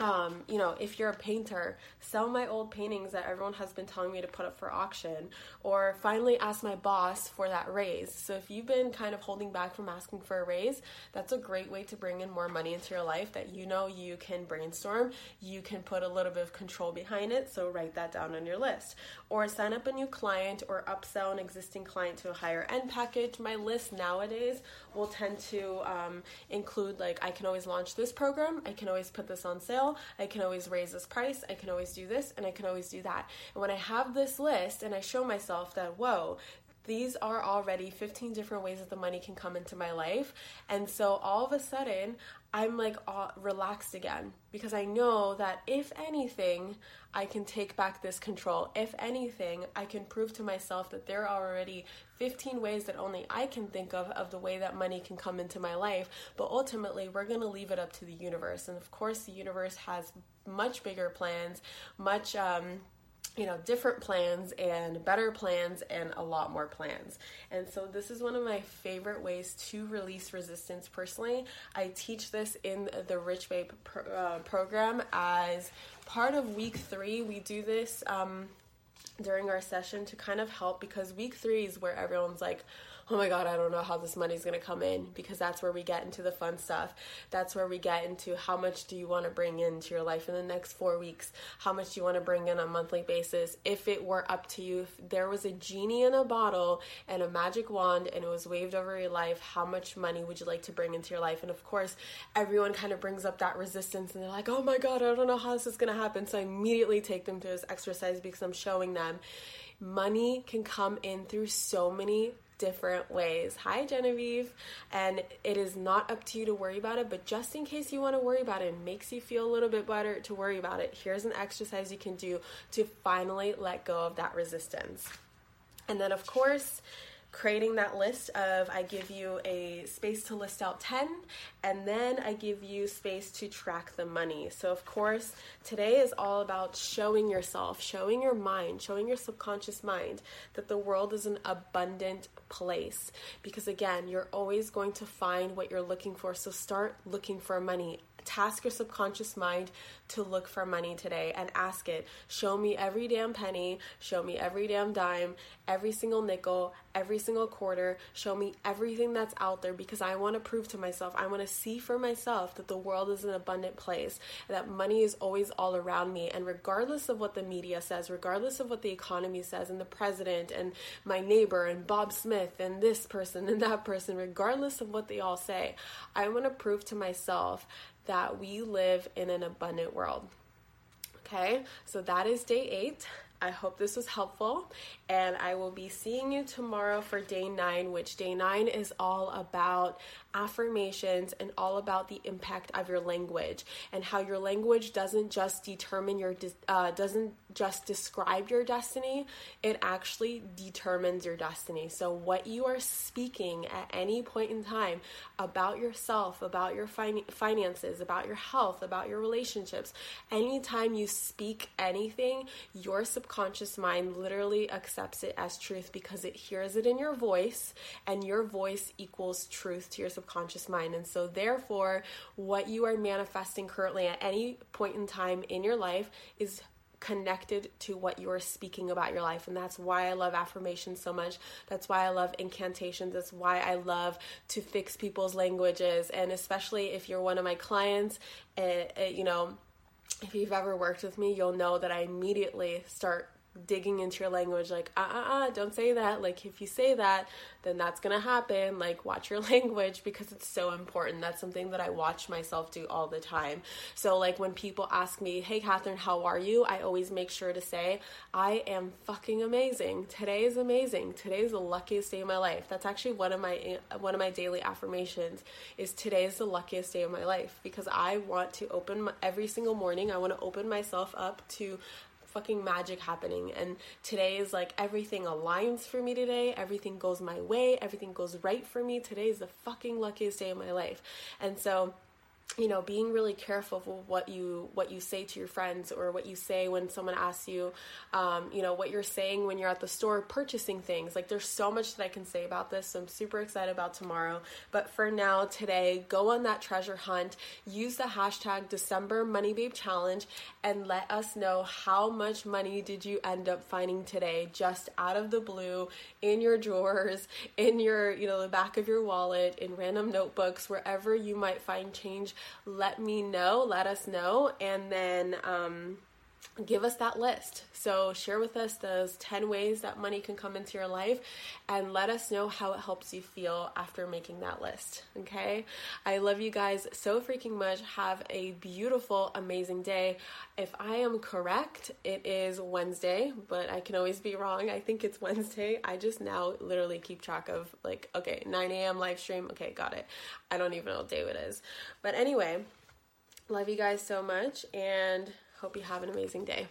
Um, 0.00 0.42
you 0.48 0.58
know, 0.58 0.74
if 0.80 0.98
you're 0.98 1.10
a 1.10 1.16
painter, 1.16 1.78
sell 2.00 2.28
my 2.28 2.48
old 2.48 2.72
paintings 2.72 3.12
that 3.12 3.26
everyone 3.28 3.52
has 3.54 3.72
been 3.72 3.86
telling 3.86 4.10
me 4.10 4.20
to 4.20 4.26
put 4.26 4.44
up 4.44 4.58
for 4.58 4.72
auction, 4.72 5.28
or 5.62 5.94
finally 6.02 6.38
ask 6.38 6.64
my 6.64 6.74
boss 6.74 7.28
for 7.28 7.48
that 7.48 7.72
raise. 7.72 8.12
So, 8.12 8.34
if 8.34 8.50
you've 8.50 8.66
been 8.66 8.90
kind 8.90 9.14
of 9.14 9.20
holding 9.20 9.52
back 9.52 9.74
from 9.74 9.88
asking 9.88 10.22
for 10.22 10.40
a 10.40 10.44
raise, 10.44 10.82
that's 11.12 11.32
a 11.32 11.38
great 11.38 11.70
way 11.70 11.84
to 11.84 11.96
bring 11.96 12.22
in 12.22 12.30
more 12.30 12.48
money 12.48 12.74
into 12.74 12.92
your 12.92 13.04
life 13.04 13.32
that 13.32 13.54
you 13.54 13.66
know 13.66 13.86
you 13.86 14.16
can 14.16 14.44
brainstorm. 14.44 15.12
You 15.40 15.60
can 15.62 15.82
put 15.82 16.02
a 16.02 16.08
little 16.08 16.32
bit 16.32 16.42
of 16.42 16.52
control 16.52 16.90
behind 16.90 17.30
it. 17.30 17.52
So, 17.52 17.70
write 17.70 17.94
that 17.94 18.10
down 18.10 18.34
on 18.34 18.44
your 18.44 18.58
list. 18.58 18.96
Or 19.30 19.46
sign 19.46 19.72
up 19.72 19.86
a 19.86 19.92
new 19.92 20.06
client 20.06 20.64
or 20.68 20.82
upsell 20.88 21.32
an 21.32 21.38
existing 21.38 21.84
client 21.84 22.18
to 22.18 22.30
a 22.30 22.34
higher 22.34 22.66
end 22.68 22.90
package. 22.90 23.38
My 23.38 23.54
list 23.54 23.92
nowadays 23.92 24.60
will 24.92 25.06
tend 25.06 25.38
to 25.38 25.80
um, 25.84 26.22
include, 26.50 26.98
like, 26.98 27.20
I 27.22 27.30
can 27.30 27.46
always 27.46 27.66
launch 27.66 27.94
this 27.94 28.12
program, 28.12 28.60
I 28.66 28.72
can 28.72 28.88
always 28.88 29.10
put 29.10 29.28
this 29.28 29.44
on 29.44 29.60
sale 29.60 29.83
I 30.18 30.26
can 30.26 30.42
always 30.42 30.68
raise 30.68 30.92
this 30.92 31.06
price, 31.06 31.44
I 31.48 31.54
can 31.54 31.70
always 31.70 31.92
do 31.92 32.06
this, 32.06 32.32
and 32.36 32.44
I 32.46 32.50
can 32.50 32.66
always 32.66 32.88
do 32.88 33.02
that. 33.02 33.28
And 33.54 33.60
when 33.62 33.70
I 33.70 33.76
have 33.76 34.14
this 34.14 34.38
list 34.38 34.82
and 34.82 34.94
I 34.94 35.00
show 35.00 35.24
myself 35.24 35.74
that, 35.74 35.98
whoa, 35.98 36.38
these 36.84 37.16
are 37.16 37.42
already 37.42 37.90
15 37.90 38.32
different 38.32 38.62
ways 38.62 38.78
that 38.78 38.90
the 38.90 38.96
money 38.96 39.18
can 39.18 39.34
come 39.34 39.56
into 39.56 39.76
my 39.76 39.92
life. 39.92 40.34
And 40.68 40.88
so 40.88 41.14
all 41.22 41.46
of 41.46 41.52
a 41.52 41.58
sudden, 41.58 42.16
I'm 42.52 42.76
like 42.76 42.96
all 43.08 43.32
relaxed 43.36 43.94
again 43.94 44.32
because 44.52 44.72
I 44.72 44.84
know 44.84 45.34
that 45.34 45.62
if 45.66 45.92
anything, 46.06 46.76
I 47.12 47.26
can 47.26 47.44
take 47.44 47.74
back 47.74 48.02
this 48.02 48.18
control. 48.18 48.70
If 48.76 48.94
anything, 48.98 49.64
I 49.74 49.86
can 49.86 50.04
prove 50.04 50.32
to 50.34 50.42
myself 50.42 50.90
that 50.90 51.06
there 51.06 51.26
are 51.26 51.42
already 51.42 51.84
15 52.18 52.60
ways 52.60 52.84
that 52.84 52.96
only 52.96 53.26
I 53.30 53.46
can 53.46 53.66
think 53.66 53.94
of 53.94 54.10
of 54.10 54.30
the 54.30 54.38
way 54.38 54.58
that 54.58 54.76
money 54.76 55.00
can 55.00 55.16
come 55.16 55.40
into 55.40 55.58
my 55.58 55.74
life. 55.74 56.08
But 56.36 56.50
ultimately, 56.50 57.08
we're 57.08 57.24
going 57.24 57.40
to 57.40 57.46
leave 57.48 57.70
it 57.70 57.78
up 57.78 57.92
to 57.94 58.04
the 58.04 58.12
universe. 58.12 58.68
And 58.68 58.76
of 58.76 58.90
course, 58.90 59.20
the 59.20 59.32
universe 59.32 59.76
has 59.76 60.12
much 60.46 60.82
bigger 60.82 61.08
plans, 61.10 61.62
much 61.98 62.36
um, 62.36 62.80
you 63.36 63.46
know, 63.46 63.58
different 63.64 64.00
plans 64.00 64.52
and 64.52 65.04
better 65.04 65.32
plans 65.32 65.82
and 65.82 66.12
a 66.16 66.22
lot 66.22 66.52
more 66.52 66.66
plans. 66.66 67.18
And 67.50 67.68
so, 67.68 67.86
this 67.90 68.10
is 68.10 68.22
one 68.22 68.36
of 68.36 68.44
my 68.44 68.60
favorite 68.60 69.22
ways 69.22 69.54
to 69.70 69.86
release 69.86 70.32
resistance 70.32 70.88
personally. 70.88 71.44
I 71.74 71.90
teach 71.94 72.30
this 72.30 72.56
in 72.62 72.88
the 73.08 73.18
Rich 73.18 73.48
Babe 73.48 73.70
pro- 73.82 74.04
uh, 74.04 74.38
program 74.40 75.02
as 75.12 75.70
part 76.06 76.34
of 76.34 76.54
week 76.54 76.76
three. 76.76 77.22
We 77.22 77.40
do 77.40 77.62
this 77.62 78.04
um, 78.06 78.48
during 79.20 79.50
our 79.50 79.60
session 79.60 80.04
to 80.06 80.16
kind 80.16 80.40
of 80.40 80.50
help 80.50 80.80
because 80.80 81.12
week 81.12 81.34
three 81.34 81.64
is 81.64 81.80
where 81.80 81.96
everyone's 81.96 82.40
like, 82.40 82.64
oh 83.10 83.16
my 83.16 83.28
god, 83.28 83.46
I 83.46 83.56
don't 83.56 83.70
know 83.70 83.82
how 83.82 83.98
this 83.98 84.16
money's 84.16 84.44
going 84.44 84.58
to 84.58 84.64
come 84.64 84.82
in 84.82 85.06
because 85.14 85.38
that's 85.38 85.62
where 85.62 85.72
we 85.72 85.82
get 85.82 86.04
into 86.04 86.22
the 86.22 86.32
fun 86.32 86.58
stuff. 86.58 86.94
That's 87.30 87.54
where 87.54 87.68
we 87.68 87.78
get 87.78 88.04
into 88.04 88.36
how 88.36 88.56
much 88.56 88.86
do 88.86 88.96
you 88.96 89.06
want 89.06 89.24
to 89.24 89.30
bring 89.30 89.58
into 89.58 89.94
your 89.94 90.02
life 90.02 90.28
in 90.28 90.34
the 90.34 90.42
next 90.42 90.72
4 90.72 90.98
weeks? 90.98 91.32
How 91.58 91.72
much 91.72 91.94
do 91.94 92.00
you 92.00 92.04
want 92.04 92.16
to 92.16 92.22
bring 92.22 92.48
in 92.48 92.58
on 92.58 92.66
a 92.66 92.70
monthly 92.70 93.02
basis? 93.02 93.56
If 93.64 93.88
it 93.88 94.04
were 94.04 94.30
up 94.30 94.46
to 94.48 94.62
you, 94.62 94.80
if 94.80 95.10
there 95.10 95.28
was 95.28 95.44
a 95.44 95.52
genie 95.52 96.02
in 96.02 96.14
a 96.14 96.24
bottle 96.24 96.80
and 97.06 97.22
a 97.22 97.28
magic 97.28 97.68
wand 97.70 98.08
and 98.08 98.24
it 98.24 98.28
was 98.28 98.46
waved 98.46 98.74
over 98.74 98.98
your 98.98 99.10
life, 99.10 99.40
how 99.40 99.66
much 99.66 99.96
money 99.96 100.24
would 100.24 100.40
you 100.40 100.46
like 100.46 100.62
to 100.62 100.72
bring 100.72 100.94
into 100.94 101.10
your 101.10 101.20
life? 101.20 101.42
And 101.42 101.50
of 101.50 101.62
course, 101.64 101.96
everyone 102.34 102.72
kind 102.72 102.92
of 102.92 103.00
brings 103.00 103.24
up 103.24 103.38
that 103.38 103.56
resistance 103.56 104.14
and 104.14 104.22
they're 104.22 104.30
like, 104.30 104.48
"Oh 104.48 104.62
my 104.62 104.78
god, 104.78 105.02
I 105.02 105.14
don't 105.14 105.26
know 105.26 105.38
how 105.38 105.52
this 105.52 105.66
is 105.66 105.76
going 105.76 105.92
to 105.92 105.98
happen." 105.98 106.26
So 106.26 106.38
I 106.38 106.42
immediately 106.42 107.00
take 107.00 107.24
them 107.24 107.40
to 107.40 107.48
this 107.48 107.64
exercise 107.68 108.20
because 108.20 108.42
I'm 108.42 108.52
showing 108.52 108.94
them 108.94 109.18
money 109.80 110.42
can 110.46 110.62
come 110.62 110.98
in 111.02 111.24
through 111.24 111.48
so 111.48 111.90
many 111.90 112.32
different 112.58 113.10
ways. 113.10 113.56
Hi, 113.56 113.84
Genevieve. 113.84 114.52
And 114.92 115.22
it 115.42 115.56
is 115.56 115.76
not 115.76 116.10
up 116.10 116.24
to 116.24 116.38
you 116.38 116.46
to 116.46 116.54
worry 116.54 116.78
about 116.78 116.98
it, 116.98 117.10
but 117.10 117.24
just 117.24 117.54
in 117.54 117.64
case 117.64 117.92
you 117.92 118.00
want 118.00 118.14
to 118.14 118.20
worry 118.20 118.40
about 118.40 118.62
it 118.62 118.74
makes 118.84 119.12
you 119.12 119.20
feel 119.20 119.46
a 119.46 119.52
little 119.52 119.68
bit 119.68 119.86
better 119.86 120.20
to 120.20 120.34
worry 120.34 120.58
about 120.58 120.80
it, 120.80 120.96
here's 121.02 121.24
an 121.24 121.32
exercise 121.32 121.90
you 121.90 121.98
can 121.98 122.16
do 122.16 122.40
to 122.72 122.84
finally 123.02 123.54
let 123.58 123.84
go 123.84 123.98
of 123.98 124.16
that 124.16 124.34
resistance. 124.34 125.08
And 125.88 126.00
then, 126.00 126.12
of 126.12 126.26
course, 126.26 126.80
creating 127.34 127.74
that 127.74 127.96
list 127.96 128.30
of 128.30 128.70
I 128.70 128.82
give 128.82 129.10
you 129.10 129.40
a 129.44 129.84
space 129.86 130.22
to 130.24 130.36
list 130.36 130.62
out 130.62 130.78
10 130.80 131.08
and 131.64 131.86
then 131.86 132.20
I 132.20 132.32
give 132.34 132.62
you 132.62 132.86
space 132.86 133.32
to 133.32 133.48
track 133.48 133.96
the 133.96 134.06
money. 134.06 134.48
So 134.50 134.70
of 134.70 134.84
course, 134.84 135.34
today 135.64 135.96
is 135.96 136.14
all 136.16 136.42
about 136.42 136.76
showing 136.76 137.28
yourself, 137.28 137.82
showing 137.82 138.22
your 138.22 138.34
mind, 138.34 138.80
showing 138.80 139.08
your 139.08 139.16
subconscious 139.16 139.82
mind 139.82 140.22
that 140.54 140.68
the 140.68 140.78
world 140.78 141.12
is 141.12 141.26
an 141.26 141.40
abundant 141.44 142.28
place 142.48 143.10
because 143.42 143.66
again, 143.66 144.06
you're 144.06 144.28
always 144.32 144.70
going 144.70 144.92
to 144.92 145.04
find 145.04 145.56
what 145.56 145.72
you're 145.72 145.82
looking 145.82 146.14
for. 146.14 146.34
So 146.34 146.52
start 146.52 146.96
looking 147.04 147.40
for 147.40 147.60
money 147.60 147.98
task 148.24 148.64
your 148.64 148.70
subconscious 148.70 149.36
mind 149.36 149.70
to 150.08 150.22
look 150.22 150.48
for 150.48 150.66
money 150.66 150.94
today 150.94 151.32
and 151.36 151.50
ask 151.54 151.88
it 151.88 152.06
show 152.28 152.56
me 152.56 152.76
every 152.76 153.08
damn 153.08 153.32
penny 153.32 153.78
show 153.98 154.22
me 154.22 154.38
every 154.38 154.66
damn 154.66 154.92
dime 154.92 155.34
every 155.66 155.92
single 155.92 156.22
nickel 156.22 156.74
every 156.94 157.18
single 157.18 157.46
quarter 157.46 157.96
show 158.12 158.34
me 158.34 158.54
everything 158.64 159.12
that's 159.12 159.34
out 159.40 159.62
there 159.62 159.72
because 159.72 160.00
i 160.00 160.14
want 160.14 160.34
to 160.34 160.40
prove 160.40 160.68
to 160.68 160.78
myself 160.78 161.14
i 161.16 161.26
want 161.26 161.40
to 161.40 161.46
see 161.46 161.78
for 161.78 161.98
myself 161.98 162.54
that 162.54 162.68
the 162.68 162.76
world 162.76 163.08
is 163.10 163.24
an 163.24 163.30
abundant 163.30 163.76
place 163.76 164.18
that 164.48 164.68
money 164.68 165.02
is 165.02 165.14
always 165.14 165.50
all 165.52 165.76
around 165.76 166.12
me. 166.12 166.30
And 166.30 166.46
regardless 166.46 167.08
of 167.08 167.20
what 167.20 167.34
the 167.34 167.42
media 167.42 167.80
says 167.80 168.10
regardless 168.10 168.60
of 168.60 168.70
what 168.70 168.82
the 168.82 168.90
economy 168.90 169.42
says 169.42 169.70
and 169.70 169.80
the 169.80 169.84
president 169.84 170.50
and 170.50 170.72
my 171.04 171.20
neighbor 171.20 171.66
and 171.66 171.86
bob 171.86 172.12
smith 172.12 172.58
and 172.58 172.82
this 172.82 173.06
person 173.06 173.48
and 173.48 173.60
that 173.62 173.84
person 173.84 174.16
regardless 174.16 174.80
of 174.80 174.90
what 174.90 175.08
they 175.08 175.20
all 175.20 175.36
say 175.36 175.74
i 176.14 176.28
want 176.28 176.44
to 176.44 176.50
prove 176.50 176.84
to 176.84 176.94
myself 176.94 177.66
that 178.06 178.38
we 178.38 178.62
live 178.62 179.08
in 179.16 179.30
an 179.30 179.42
abundant 179.42 179.94
world. 179.94 180.28
Okay, 181.26 181.64
so 181.86 182.02
that 182.02 182.26
is 182.26 182.44
day 182.44 182.68
eight. 182.68 183.06
I 183.44 183.50
hope 183.50 183.78
this 183.78 183.94
was 183.94 184.06
helpful, 184.06 184.72
and 185.10 185.36
I 185.36 185.54
will 185.54 185.70
be 185.70 185.90
seeing 185.90 186.32
you 186.32 186.44
tomorrow 186.44 187.02
for 187.02 187.20
day 187.20 187.46
nine, 187.46 187.92
which 187.92 188.16
day 188.16 188.34
nine 188.34 188.68
is 188.68 188.90
all 188.98 189.28
about 189.30 190.00
affirmations 190.32 191.34
and 191.34 191.52
all 191.58 191.76
about 191.76 192.08
the 192.08 192.22
impact 192.24 192.70
of 192.74 192.88
your 192.88 193.00
language 193.00 193.64
and 193.92 194.02
how 194.02 194.20
your 194.20 194.38
language 194.38 194.94
doesn't 194.94 195.30
just 195.30 195.62
determine 195.62 196.18
your 196.18 196.34
uh, 196.68 196.90
doesn't 196.92 197.34
just 197.52 197.86
describe 197.86 198.48
your 198.48 198.64
destiny 198.64 199.26
it 199.62 199.78
actually 199.80 200.42
determines 200.56 201.24
your 201.24 201.36
destiny. 201.36 201.88
So 201.88 202.12
what 202.12 202.46
you 202.46 202.64
are 202.64 202.80
speaking 202.80 203.66
at 203.66 203.90
any 203.92 204.22
point 204.22 204.50
in 204.50 204.64
time 204.64 205.00
about 205.38 205.78
yourself 205.78 206.42
about 206.42 206.74
your 206.74 206.86
fin- 206.86 207.24
finances 207.28 208.00
about 208.00 208.26
your 208.26 208.36
health 208.36 208.82
about 208.82 209.08
your 209.08 209.20
relationships 209.20 209.92
anytime 210.30 210.94
you 210.94 211.06
speak 211.06 211.68
anything 211.78 212.44
your 212.72 213.04
subconscious 213.04 213.33
mind 213.78 214.16
literally 214.16 214.70
accepts 214.70 215.22
it 215.22 215.34
as 215.36 215.58
truth 215.58 215.92
because 215.92 216.24
it 216.24 216.36
hears 216.36 216.76
it 216.76 216.86
in 216.86 216.98
your 216.98 217.14
voice 217.14 217.74
and 218.06 218.24
your 218.24 218.42
voice 218.42 218.92
equals 218.98 219.46
truth 219.46 219.90
to 219.90 220.02
your 220.02 220.10
subconscious 220.10 220.68
mind. 220.68 220.94
And 220.94 221.06
so, 221.06 221.26
therefore, 221.26 222.02
what 222.36 222.68
you 222.68 222.84
are 222.84 222.96
manifesting 222.96 223.68
currently 223.68 224.06
at 224.06 224.18
any 224.20 224.58
point 224.72 224.96
in 224.96 225.06
time 225.06 225.44
in 225.48 225.64
your 225.64 225.76
life 225.76 226.10
is 226.38 226.62
connected 227.04 227.70
to 227.78 227.96
what 227.96 228.18
you 228.18 228.30
are 228.30 228.40
speaking 228.40 228.90
about 228.90 229.12
your 229.12 229.20
life. 229.20 229.46
And 229.46 229.56
that's 229.56 229.78
why 229.78 230.08
I 230.08 230.14
love 230.14 230.32
affirmations 230.32 231.00
so 231.00 231.12
much. 231.12 231.38
That's 231.68 231.86
why 231.86 232.06
I 232.06 232.08
love 232.08 232.34
incantations. 232.38 233.12
That's 233.12 233.32
why 233.32 233.60
I 233.60 233.74
love 233.74 234.18
to 234.48 234.62
fix 234.62 234.96
people's 234.96 235.34
languages. 235.34 236.08
And 236.08 236.32
especially 236.32 236.86
if 236.92 237.08
you're 237.08 237.20
one 237.20 237.36
of 237.36 237.44
my 237.44 237.56
clients, 237.56 238.18
uh, 238.56 238.62
uh, 238.98 239.04
you 239.10 239.22
know, 239.22 239.58
if 240.22 240.34
you've 240.34 240.52
ever 240.52 240.76
worked 240.76 241.02
with 241.02 241.18
me, 241.18 241.32
you'll 241.32 241.52
know 241.52 241.78
that 241.78 241.90
I 241.90 242.00
immediately 242.00 242.84
start 242.86 243.30
digging 243.66 244.00
into 244.00 244.22
your 244.22 244.30
language 244.30 244.70
like 244.70 244.90
uh 244.96 245.06
uh 245.08 245.24
uh 245.32 245.50
don't 245.50 245.74
say 245.74 245.92
that. 245.92 246.20
Like 246.20 246.44
if 246.44 246.60
you 246.60 246.66
say 246.66 246.94
that 246.94 247.28
then 247.62 247.76
that's 247.76 248.00
gonna 248.00 248.20
happen. 248.20 248.78
Like 248.78 249.04
watch 249.04 249.30
your 249.30 249.40
language 249.52 250.02
because 250.04 250.32
it's 250.32 250.46
so 250.46 250.72
important. 250.72 251.20
That's 251.20 251.40
something 251.40 251.70
that 251.70 251.80
i 251.80 251.90
watch 251.90 252.28
myself 252.28 252.70
do 252.70 252.86
all 252.88 253.06
the 253.06 253.20
time. 253.20 253.62
So 253.94 254.18
like 254.18 254.38
when 254.38 254.52
people 254.52 254.88
ask 254.90 255.20
me 255.20 255.40
hey 255.40 255.60
Kathrin 255.60 255.96
how 255.96 256.24
are 256.24 256.38
you? 256.38 256.64
I 256.64 256.80
always 256.80 257.10
make 257.10 257.30
sure 257.30 257.52
to 257.52 257.60
say 257.60 258.00
i 258.32 258.62
am 258.66 258.92
fucking 259.04 259.42
amazing. 259.42 260.06
Today 260.06 260.44
is 260.44 260.56
amazing. 260.56 261.14
Today 261.14 261.40
is 261.40 261.52
the 261.52 261.60
luckiest 261.60 262.10
day 262.10 262.20
of 262.20 262.28
my 262.28 262.38
life. 262.38 262.66
That's 262.68 262.86
actually 262.86 263.12
one 263.12 263.32
of 263.32 263.40
my 263.40 263.78
one 264.00 264.14
of 264.14 264.18
my 264.18 264.30
daily 264.30 264.62
affirmations 264.62 265.44
is 265.78 265.92
today 265.92 266.24
is 266.24 266.38
the 266.38 266.46
luckiest 266.46 266.92
day 266.92 267.02
of 267.02 267.10
my 267.10 267.24
life. 267.24 267.60
Because 267.62 267.88
i 267.90 268.18
want 268.18 268.52
to 268.54 268.68
open 268.68 269.02
my, 269.02 269.12
every 269.22 269.46
single 269.46 269.74
morning 269.74 270.10
i 270.10 270.16
want 270.16 270.32
to 270.32 270.40
open 270.40 270.68
myself 270.68 271.14
up 271.16 271.42
to 271.48 271.78
fucking 272.34 272.62
magic 272.64 273.00
happening. 273.00 273.52
And 273.52 273.76
today 274.02 274.36
is 274.36 274.52
like 274.52 274.74
everything 274.76 275.22
aligns 275.22 275.82
for 275.86 276.02
me 276.02 276.14
today. 276.14 276.52
Everything 276.56 276.98
goes 276.98 277.20
my 277.20 277.40
way. 277.40 277.78
Everything 277.80 278.12
goes 278.12 278.36
right 278.42 278.66
for 278.66 278.82
me. 278.84 279.00
Today 279.00 279.28
is 279.28 279.38
the 279.38 279.46
fucking 279.46 279.98
luckiest 280.00 280.40
day 280.40 280.50
of 280.50 280.58
my 280.58 280.72
life. 280.72 281.00
And 281.40 281.58
so 281.58 281.94
you 282.58 282.68
know 282.68 282.82
being 282.82 283.12
really 283.12 283.32
careful 283.32 283.78
of 283.78 284.08
what 284.08 284.28
you 284.28 284.68
what 284.74 284.90
you 284.90 285.00
say 285.00 285.24
to 285.24 285.38
your 285.40 285.48
friends 285.48 285.90
or 285.90 286.12
what 286.12 286.24
you 286.24 286.36
say 286.36 286.68
when 286.68 286.88
someone 286.88 287.14
asks 287.16 287.48
you 287.48 287.72
um, 288.12 288.48
you 288.52 288.62
know 288.62 288.74
what 288.74 288.90
you're 288.90 289.02
saying 289.02 289.46
when 289.46 289.58
you're 289.58 289.68
at 289.68 289.80
the 289.80 289.88
store 289.88 290.20
purchasing 290.22 290.80
things. 290.80 291.16
Like 291.16 291.28
there's 291.28 291.48
so 291.48 291.70
much 291.70 291.96
that 291.96 292.04
i 292.04 292.08
can 292.08 292.24
say 292.24 292.44
about 292.44 292.70
this 292.70 292.86
so 292.86 293.00
i'm 293.00 293.08
super 293.08 293.40
excited 293.40 293.72
about 293.72 293.94
tomorrow. 293.94 294.40
But 294.70 294.88
for 294.90 295.10
now 295.10 295.46
today 295.46 296.04
go 296.08 296.30
on 296.30 296.44
that 296.44 296.62
treasure 296.62 296.96
hunt 296.96 297.36
use 297.66 297.96
the 297.96 298.04
hashtag 298.04 298.68
december 298.68 299.24
money 299.24 299.52
babe 299.52 299.72
challenge 299.72 300.26
and 300.62 300.86
let 300.86 301.10
us 301.10 301.36
know 301.36 301.62
how 301.64 302.08
much 302.08 302.46
money 302.46 302.82
did 302.82 303.04
you 303.04 303.18
end 303.24 303.48
up 303.48 303.64
finding 303.64 304.04
today 304.04 304.48
just 304.52 304.88
out 304.96 305.16
of 305.16 305.30
the 305.30 305.40
blue 305.40 305.88
in 306.22 306.40
your 306.40 306.56
drawers 306.56 307.26
in 307.56 307.80
your 307.80 308.12
you 308.12 308.26
know 308.26 308.40
the 308.40 308.48
back 308.48 308.76
of 308.76 308.86
your 308.86 309.02
wallet 309.02 309.58
in 309.58 309.74
random 309.76 310.10
notebooks 310.10 310.70
wherever 310.70 311.14
you 311.14 311.34
might 311.34 311.60
find 311.60 311.92
change 311.92 312.33
let 312.66 312.98
me 312.98 313.22
know, 313.22 313.64
let 313.66 313.86
us 313.86 314.06
know, 314.06 314.52
and 314.60 314.90
then 314.90 315.36
um, 315.44 315.98
give 316.64 316.84
us 316.84 316.96
that 316.96 317.18
list. 317.18 317.64
So, 317.72 318.12
share 318.12 318.38
with 318.38 318.56
us 318.56 318.74
those 318.74 319.16
10 319.16 319.48
ways 319.48 319.80
that 319.80 319.98
money 319.98 320.20
can 320.20 320.36
come 320.36 320.56
into 320.56 320.78
your 320.78 320.86
life 320.86 321.20
and 321.68 321.92
let 321.92 322.10
us 322.10 322.30
know 322.30 322.48
how 322.48 322.72
it 322.72 322.80
helps 322.80 323.12
you 323.12 323.22
feel 323.22 323.72
after 323.76 324.06
making 324.06 324.40
that 324.40 324.62
list. 324.62 325.02
Okay? 325.18 325.64
I 326.06 326.18
love 326.18 326.40
you 326.40 326.50
guys 326.50 326.86
so 326.92 327.20
freaking 327.20 327.56
much. 327.58 327.80
Have 327.96 328.22
a 328.30 328.52
beautiful, 328.52 329.32
amazing 329.34 329.82
day. 329.82 330.18
If 330.56 330.72
I 330.78 330.96
am 330.96 331.18
correct, 331.18 331.90
it 332.04 332.26
is 332.26 332.60
Wednesday, 332.60 333.32
but 333.48 333.70
I 333.70 333.80
can 333.80 333.96
always 333.96 334.20
be 334.20 334.36
wrong. 334.36 334.70
I 334.70 334.80
think 334.80 335.02
it's 335.02 335.20
Wednesday. 335.20 335.80
I 335.82 335.96
just 335.96 336.20
now 336.20 336.54
literally 336.60 336.98
keep 336.98 337.20
track 337.20 337.48
of 337.48 337.74
like, 337.82 338.08
okay, 338.14 338.42
9 338.46 338.70
a.m. 338.70 338.98
live 338.98 339.18
stream. 339.18 339.48
Okay, 339.50 339.72
got 339.72 339.94
it. 339.94 340.06
I 340.50 340.58
don't 340.58 340.74
even 340.74 340.86
know 340.86 340.98
what 340.98 341.08
day 341.08 341.20
it 341.20 341.36
is. 341.36 341.62
But 342.02 342.14
anyway, 342.14 342.64
love 343.48 343.68
you 343.68 343.76
guys 343.76 344.00
so 344.00 344.22
much 344.22 344.64
and 344.72 345.32
Hope 345.64 345.78
you 345.78 345.82
have 345.82 346.02
an 346.02 346.10
amazing 346.10 346.44
day. 346.44 346.66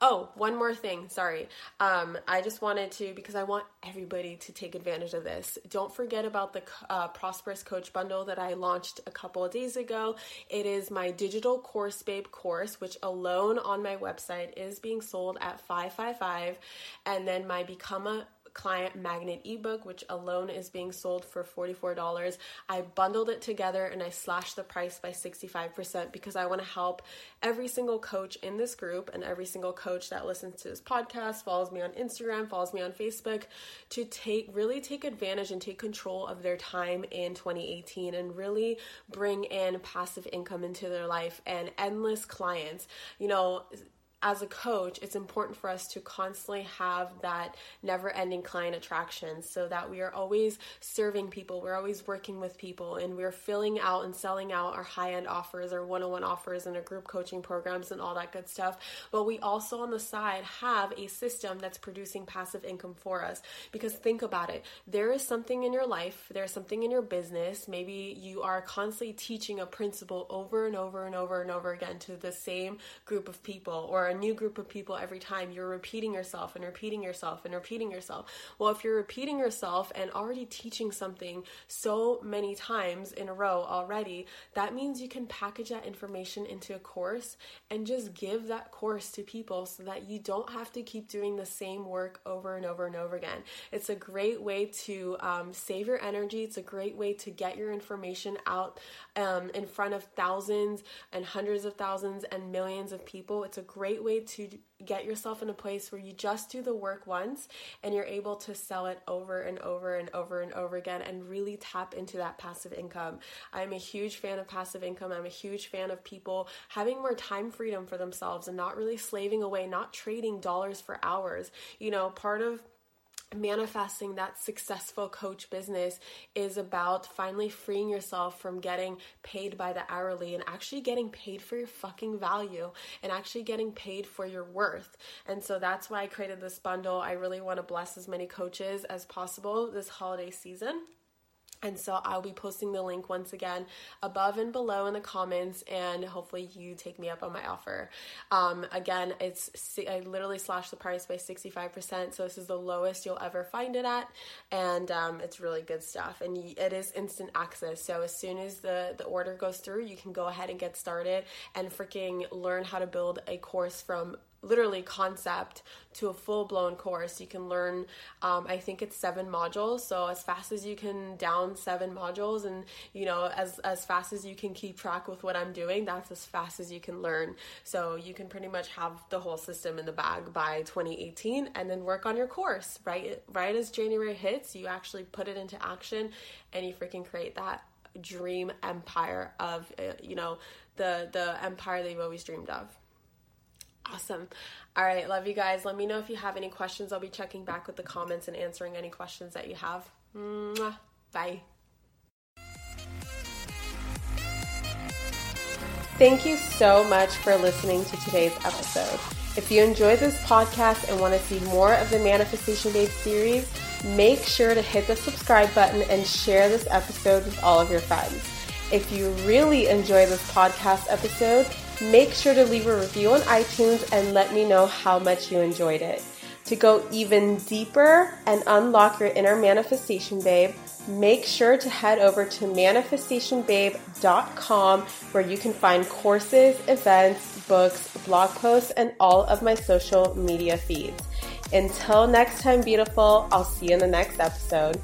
Oh, 0.00 0.30
one 0.36 0.56
more 0.56 0.74
thing. 0.74 1.10
Sorry. 1.10 1.48
Um, 1.78 2.16
I 2.26 2.40
just 2.40 2.62
wanted 2.62 2.92
to, 2.92 3.12
because 3.14 3.34
I 3.34 3.42
want 3.42 3.64
everybody 3.86 4.36
to 4.36 4.52
take 4.52 4.74
advantage 4.74 5.12
of 5.12 5.22
this. 5.22 5.58
Don't 5.68 5.94
forget 5.94 6.24
about 6.24 6.54
the 6.54 6.62
uh, 6.88 7.08
Prosperous 7.08 7.62
Coach 7.62 7.92
Bundle 7.92 8.24
that 8.24 8.38
I 8.38 8.54
launched 8.54 9.00
a 9.06 9.10
couple 9.10 9.44
of 9.44 9.52
days 9.52 9.76
ago. 9.76 10.16
It 10.48 10.64
is 10.64 10.90
my 10.90 11.10
digital 11.10 11.58
course 11.58 12.02
babe 12.02 12.30
course, 12.30 12.80
which 12.80 12.96
alone 13.02 13.58
on 13.58 13.82
my 13.82 13.96
website 13.96 14.54
is 14.56 14.78
being 14.78 15.02
sold 15.02 15.36
at 15.42 15.60
555 15.60 16.56
and 17.04 17.28
then 17.28 17.46
my 17.46 17.64
Become 17.64 18.06
a 18.06 18.26
client 18.54 18.96
magnet 18.96 19.40
ebook, 19.44 19.84
which 19.84 20.04
alone 20.08 20.50
is 20.50 20.68
being 20.68 20.92
sold 20.92 21.24
for 21.24 21.44
$44. 21.44 22.38
I 22.68 22.82
bundled 22.82 23.30
it 23.30 23.40
together 23.40 23.86
and 23.86 24.02
I 24.02 24.10
slashed 24.10 24.56
the 24.56 24.62
price 24.62 24.98
by 24.98 25.10
65% 25.10 26.12
because 26.12 26.36
I 26.36 26.46
want 26.46 26.60
to 26.60 26.66
help 26.66 27.02
every 27.42 27.68
single 27.68 27.98
coach 27.98 28.36
in 28.36 28.56
this 28.56 28.74
group 28.74 29.10
and 29.12 29.22
every 29.22 29.46
single 29.46 29.72
coach 29.72 30.10
that 30.10 30.26
listens 30.26 30.62
to 30.62 30.68
this 30.68 30.80
podcast, 30.80 31.44
follows 31.44 31.72
me 31.72 31.80
on 31.80 31.90
Instagram, 31.90 32.48
follows 32.48 32.72
me 32.72 32.82
on 32.82 32.92
Facebook 32.92 33.44
to 33.90 34.04
take 34.04 34.48
really 34.52 34.80
take 34.80 35.04
advantage 35.04 35.50
and 35.50 35.60
take 35.60 35.78
control 35.78 36.26
of 36.26 36.42
their 36.42 36.56
time 36.56 37.04
in 37.10 37.34
2018 37.34 38.14
and 38.14 38.36
really 38.36 38.78
bring 39.10 39.44
in 39.44 39.78
passive 39.80 40.26
income 40.32 40.64
into 40.64 40.88
their 40.88 41.06
life 41.06 41.40
and 41.46 41.70
endless 41.78 42.24
clients. 42.24 42.86
You 43.18 43.28
know, 43.28 43.64
as 44.22 44.42
a 44.42 44.46
coach, 44.46 44.98
it's 45.00 45.16
important 45.16 45.56
for 45.56 45.70
us 45.70 45.88
to 45.88 46.00
constantly 46.00 46.62
have 46.78 47.10
that 47.22 47.54
never 47.82 48.10
ending 48.10 48.42
client 48.42 48.76
attraction 48.76 49.42
so 49.42 49.66
that 49.66 49.88
we 49.88 50.02
are 50.02 50.12
always 50.12 50.58
serving 50.80 51.28
people, 51.28 51.62
we're 51.62 51.74
always 51.74 52.06
working 52.06 52.38
with 52.38 52.58
people, 52.58 52.96
and 52.96 53.16
we're 53.16 53.32
filling 53.32 53.80
out 53.80 54.04
and 54.04 54.14
selling 54.14 54.52
out 54.52 54.74
our 54.74 54.82
high 54.82 55.14
end 55.14 55.26
offers, 55.26 55.72
our 55.72 55.84
one 55.86 56.02
on 56.02 56.10
one 56.10 56.24
offers, 56.24 56.66
and 56.66 56.76
our 56.76 56.82
group 56.82 57.04
coaching 57.04 57.40
programs, 57.40 57.92
and 57.92 58.00
all 58.00 58.14
that 58.14 58.30
good 58.30 58.46
stuff. 58.46 58.78
But 59.10 59.24
we 59.24 59.38
also 59.38 59.80
on 59.80 59.90
the 59.90 59.98
side 59.98 60.44
have 60.44 60.92
a 60.98 61.06
system 61.06 61.58
that's 61.58 61.78
producing 61.78 62.26
passive 62.26 62.64
income 62.64 62.94
for 62.94 63.24
us. 63.24 63.40
Because 63.72 63.94
think 63.94 64.20
about 64.20 64.50
it 64.50 64.64
there 64.86 65.12
is 65.12 65.26
something 65.26 65.62
in 65.62 65.72
your 65.72 65.86
life, 65.86 66.28
there's 66.32 66.52
something 66.52 66.82
in 66.82 66.90
your 66.90 67.02
business, 67.02 67.66
maybe 67.68 68.14
you 68.20 68.42
are 68.42 68.60
constantly 68.60 69.14
teaching 69.14 69.60
a 69.60 69.66
principle 69.66 70.26
over 70.28 70.66
and 70.66 70.76
over 70.76 71.06
and 71.06 71.14
over 71.14 71.40
and 71.40 71.50
over 71.50 71.72
again 71.72 71.98
to 72.00 72.16
the 72.16 72.32
same 72.32 72.76
group 73.06 73.26
of 73.28 73.42
people 73.42 73.88
or 73.90 74.09
a 74.10 74.14
new 74.14 74.34
group 74.34 74.58
of 74.58 74.68
people 74.68 74.96
every 74.96 75.18
time. 75.18 75.50
You're 75.50 75.68
repeating 75.68 76.12
yourself 76.14 76.56
and 76.56 76.64
repeating 76.64 77.02
yourself 77.02 77.44
and 77.44 77.54
repeating 77.54 77.90
yourself. 77.90 78.26
Well, 78.58 78.70
if 78.70 78.84
you're 78.84 78.96
repeating 78.96 79.38
yourself 79.38 79.90
and 79.94 80.10
already 80.10 80.44
teaching 80.44 80.92
something 80.92 81.44
so 81.68 82.20
many 82.22 82.54
times 82.54 83.12
in 83.12 83.28
a 83.28 83.34
row 83.34 83.64
already, 83.66 84.26
that 84.54 84.74
means 84.74 85.00
you 85.00 85.08
can 85.08 85.26
package 85.26 85.70
that 85.70 85.86
information 85.86 86.46
into 86.46 86.74
a 86.74 86.78
course 86.78 87.36
and 87.70 87.86
just 87.86 88.14
give 88.14 88.48
that 88.48 88.70
course 88.70 89.10
to 89.12 89.22
people 89.22 89.66
so 89.66 89.82
that 89.84 90.08
you 90.08 90.18
don't 90.18 90.50
have 90.50 90.72
to 90.72 90.82
keep 90.82 91.08
doing 91.08 91.36
the 91.36 91.46
same 91.46 91.86
work 91.86 92.20
over 92.26 92.56
and 92.56 92.66
over 92.66 92.86
and 92.86 92.96
over 92.96 93.16
again. 93.16 93.42
It's 93.72 93.88
a 93.88 93.94
great 93.94 94.42
way 94.42 94.66
to 94.84 95.16
um, 95.20 95.52
save 95.52 95.86
your 95.86 96.02
energy. 96.02 96.42
It's 96.42 96.56
a 96.56 96.62
great 96.62 96.96
way 96.96 97.14
to 97.14 97.30
get 97.30 97.56
your 97.56 97.72
information 97.72 98.36
out 98.46 98.80
um, 99.16 99.50
in 99.54 99.66
front 99.66 99.94
of 99.94 100.04
thousands 100.16 100.82
and 101.12 101.24
hundreds 101.24 101.64
of 101.64 101.74
thousands 101.74 102.24
and 102.24 102.52
millions 102.52 102.92
of 102.92 103.04
people. 103.06 103.44
It's 103.44 103.58
a 103.58 103.62
great 103.62 103.99
way 104.02 104.20
to 104.20 104.48
get 104.84 105.04
yourself 105.04 105.42
in 105.42 105.50
a 105.50 105.54
place 105.54 105.92
where 105.92 106.00
you 106.00 106.12
just 106.12 106.50
do 106.50 106.62
the 106.62 106.74
work 106.74 107.06
once 107.06 107.48
and 107.82 107.94
you're 107.94 108.04
able 108.04 108.36
to 108.36 108.54
sell 108.54 108.86
it 108.86 109.00
over 109.06 109.42
and 109.42 109.58
over 109.60 109.96
and 109.96 110.08
over 110.14 110.40
and 110.40 110.52
over 110.54 110.76
again 110.76 111.02
and 111.02 111.28
really 111.28 111.56
tap 111.58 111.94
into 111.94 112.16
that 112.16 112.38
passive 112.38 112.72
income. 112.72 113.18
I'm 113.52 113.72
a 113.72 113.78
huge 113.78 114.16
fan 114.16 114.38
of 114.38 114.48
passive 114.48 114.82
income. 114.82 115.12
I'm 115.12 115.26
a 115.26 115.30
huge 115.30 115.66
fan 115.68 115.90
of 115.90 116.02
people 116.02 116.48
having 116.68 116.96
more 116.98 117.14
time 117.14 117.50
freedom 117.50 117.86
for 117.86 117.98
themselves 117.98 118.48
and 118.48 118.56
not 118.56 118.76
really 118.76 118.96
slaving 118.96 119.42
away, 119.42 119.66
not 119.66 119.92
trading 119.92 120.40
dollars 120.40 120.80
for 120.80 120.98
hours. 121.02 121.50
You 121.78 121.90
know, 121.90 122.10
part 122.10 122.40
of 122.40 122.62
manifesting 123.34 124.16
that 124.16 124.38
successful 124.38 125.08
coach 125.08 125.50
business 125.50 126.00
is 126.34 126.56
about 126.56 127.06
finally 127.06 127.48
freeing 127.48 127.88
yourself 127.88 128.40
from 128.40 128.60
getting 128.60 128.96
paid 129.22 129.56
by 129.56 129.72
the 129.72 129.82
hourly 129.88 130.34
and 130.34 130.42
actually 130.46 130.80
getting 130.80 131.08
paid 131.10 131.40
for 131.40 131.56
your 131.56 131.66
fucking 131.66 132.18
value 132.18 132.70
and 133.02 133.12
actually 133.12 133.44
getting 133.44 133.72
paid 133.72 134.06
for 134.06 134.26
your 134.26 134.44
worth. 134.44 134.96
And 135.26 135.42
so 135.42 135.58
that's 135.58 135.88
why 135.88 136.02
I 136.02 136.06
created 136.06 136.40
this 136.40 136.58
bundle. 136.58 137.00
I 137.00 137.12
really 137.12 137.40
want 137.40 137.58
to 137.58 137.62
bless 137.62 137.96
as 137.96 138.08
many 138.08 138.26
coaches 138.26 138.84
as 138.84 139.04
possible 139.04 139.70
this 139.70 139.88
holiday 139.88 140.30
season. 140.30 140.82
And 141.62 141.78
so 141.78 142.00
I'll 142.04 142.22
be 142.22 142.32
posting 142.32 142.72
the 142.72 142.82
link 142.82 143.10
once 143.10 143.34
again 143.34 143.66
above 144.02 144.38
and 144.38 144.50
below 144.50 144.86
in 144.86 144.94
the 144.94 145.00
comments, 145.00 145.62
and 145.70 146.02
hopefully 146.04 146.48
you 146.54 146.74
take 146.74 146.98
me 146.98 147.10
up 147.10 147.22
on 147.22 147.34
my 147.34 147.46
offer. 147.46 147.90
Um, 148.30 148.64
again, 148.72 149.12
it's 149.20 149.50
I 149.78 150.00
literally 150.00 150.38
slashed 150.38 150.70
the 150.70 150.76
price 150.76 151.04
by 151.04 151.16
65%, 151.16 152.14
so 152.14 152.22
this 152.22 152.38
is 152.38 152.46
the 152.46 152.56
lowest 152.56 153.04
you'll 153.04 153.18
ever 153.20 153.44
find 153.44 153.76
it 153.76 153.84
at, 153.84 154.08
and 154.50 154.90
um, 154.90 155.20
it's 155.20 155.38
really 155.38 155.60
good 155.60 155.82
stuff. 155.82 156.22
And 156.22 156.36
it 156.36 156.72
is 156.72 156.92
instant 156.92 157.30
access, 157.34 157.82
so 157.82 158.00
as 158.02 158.16
soon 158.16 158.38
as 158.38 158.60
the 158.60 158.94
the 158.96 159.04
order 159.04 159.34
goes 159.34 159.58
through, 159.58 159.84
you 159.84 159.96
can 159.96 160.12
go 160.12 160.28
ahead 160.28 160.48
and 160.48 160.58
get 160.58 160.76
started 160.76 161.24
and 161.54 161.68
freaking 161.68 162.24
learn 162.32 162.64
how 162.64 162.78
to 162.78 162.86
build 162.86 163.18
a 163.28 163.36
course 163.36 163.82
from 163.82 164.16
literally 164.42 164.82
concept 164.82 165.62
to 165.92 166.08
a 166.08 166.14
full 166.14 166.44
blown 166.44 166.76
course. 166.76 167.20
You 167.20 167.26
can 167.26 167.48
learn, 167.48 167.86
um, 168.22 168.46
I 168.48 168.58
think 168.58 168.80
it's 168.80 168.96
seven 168.96 169.26
modules. 169.26 169.80
So 169.80 170.06
as 170.06 170.22
fast 170.22 170.52
as 170.52 170.64
you 170.64 170.76
can 170.76 171.16
down 171.16 171.56
seven 171.56 171.90
modules, 171.94 172.44
and 172.44 172.64
you 172.92 173.04
know, 173.04 173.30
as 173.36 173.58
as 173.60 173.84
fast 173.84 174.12
as 174.12 174.24
you 174.24 174.34
can 174.34 174.54
keep 174.54 174.78
track 174.78 175.08
with 175.08 175.22
what 175.22 175.36
I'm 175.36 175.52
doing, 175.52 175.84
that's 175.84 176.10
as 176.10 176.24
fast 176.24 176.60
as 176.60 176.70
you 176.70 176.80
can 176.80 177.02
learn. 177.02 177.34
So 177.64 177.96
you 177.96 178.14
can 178.14 178.28
pretty 178.28 178.48
much 178.48 178.68
have 178.68 178.92
the 179.10 179.20
whole 179.20 179.36
system 179.36 179.78
in 179.78 179.86
the 179.86 179.92
bag 179.92 180.32
by 180.32 180.62
2018, 180.62 181.50
and 181.54 181.68
then 181.68 181.84
work 181.84 182.06
on 182.06 182.16
your 182.16 182.26
course. 182.26 182.78
Right, 182.84 183.22
right 183.32 183.54
as 183.54 183.70
January 183.70 184.14
hits, 184.14 184.54
you 184.54 184.66
actually 184.66 185.04
put 185.04 185.28
it 185.28 185.36
into 185.36 185.56
action, 185.64 186.10
and 186.52 186.64
you 186.64 186.72
freaking 186.72 187.04
create 187.04 187.34
that 187.34 187.62
dream 188.00 188.52
empire 188.62 189.34
of 189.40 189.70
uh, 189.78 189.92
you 190.02 190.14
know 190.14 190.38
the 190.76 191.08
the 191.12 191.44
empire 191.44 191.82
that 191.82 191.90
you've 191.90 192.00
always 192.00 192.24
dreamed 192.24 192.48
of. 192.48 192.79
Awesome. 193.86 194.28
All 194.76 194.84
right. 194.84 195.08
Love 195.08 195.26
you 195.26 195.34
guys. 195.34 195.64
Let 195.64 195.76
me 195.76 195.86
know 195.86 195.98
if 195.98 196.08
you 196.08 196.16
have 196.16 196.36
any 196.36 196.48
questions. 196.48 196.92
I'll 196.92 197.00
be 197.00 197.08
checking 197.08 197.44
back 197.44 197.66
with 197.66 197.76
the 197.76 197.82
comments 197.82 198.28
and 198.28 198.36
answering 198.36 198.76
any 198.76 198.88
questions 198.88 199.34
that 199.34 199.48
you 199.48 199.54
have. 199.56 199.88
Mwah. 200.16 200.76
Bye. 201.12 201.40
Thank 205.98 206.24
you 206.24 206.36
so 206.36 206.84
much 206.84 207.10
for 207.10 207.36
listening 207.36 207.84
to 207.84 207.96
today's 207.98 208.32
episode. 208.44 208.98
If 209.36 209.50
you 209.50 209.62
enjoyed 209.62 209.98
this 209.98 210.16
podcast 210.22 210.88
and 210.90 210.98
want 211.00 211.14
to 211.14 211.20
see 211.20 211.38
more 211.50 211.74
of 211.74 211.90
the 211.90 211.98
Manifestation 211.98 212.72
Babe 212.72 212.88
series, 212.88 213.52
make 213.84 214.20
sure 214.20 214.54
to 214.54 214.62
hit 214.62 214.86
the 214.86 214.96
subscribe 214.96 215.54
button 215.54 215.82
and 215.90 216.06
share 216.06 216.48
this 216.48 216.66
episode 216.70 217.24
with 217.24 217.42
all 217.44 217.60
of 217.60 217.70
your 217.70 217.80
friends. 217.80 218.28
If 218.72 218.90
you 218.90 219.10
really 219.26 219.68
enjoy 219.68 220.06
this 220.06 220.32
podcast 220.32 220.86
episode, 220.88 221.46
make 221.80 222.12
sure 222.12 222.34
to 222.34 222.44
leave 222.44 222.66
a 222.66 222.78
review 222.78 223.12
on 223.12 223.20
iTunes 223.20 223.90
and 223.92 224.12
let 224.14 224.34
me 224.34 224.46
know 224.48 224.66
how 224.66 224.98
much 224.98 225.32
you 225.32 225.38
enjoyed 225.40 225.82
it. 225.82 226.02
To 226.46 226.56
go 226.56 226.82
even 226.90 227.36
deeper 227.36 228.12
and 228.26 228.42
unlock 228.46 228.98
your 228.98 229.10
inner 229.10 229.36
manifestation, 229.36 230.20
babe, 230.20 230.54
make 230.88 231.24
sure 231.24 231.56
to 231.56 231.68
head 231.68 232.00
over 232.00 232.24
to 232.24 232.46
manifestationbabe.com 232.46 234.80
where 235.12 235.24
you 235.24 235.38
can 235.38 235.52
find 235.52 235.88
courses, 235.88 236.58
events, 236.66 237.46
books, 237.46 237.96
blog 238.04 238.30
posts, 238.30 238.72
and 238.72 238.92
all 238.98 239.22
of 239.24 239.42
my 239.42 239.54
social 239.54 240.16
media 240.16 240.56
feeds. 240.56 241.04
Until 241.52 242.06
next 242.06 242.40
time, 242.42 242.60
beautiful, 242.62 243.28
I'll 243.30 243.44
see 243.44 243.66
you 243.66 243.74
in 243.74 243.80
the 243.80 243.86
next 243.86 244.18
episode. 244.20 244.80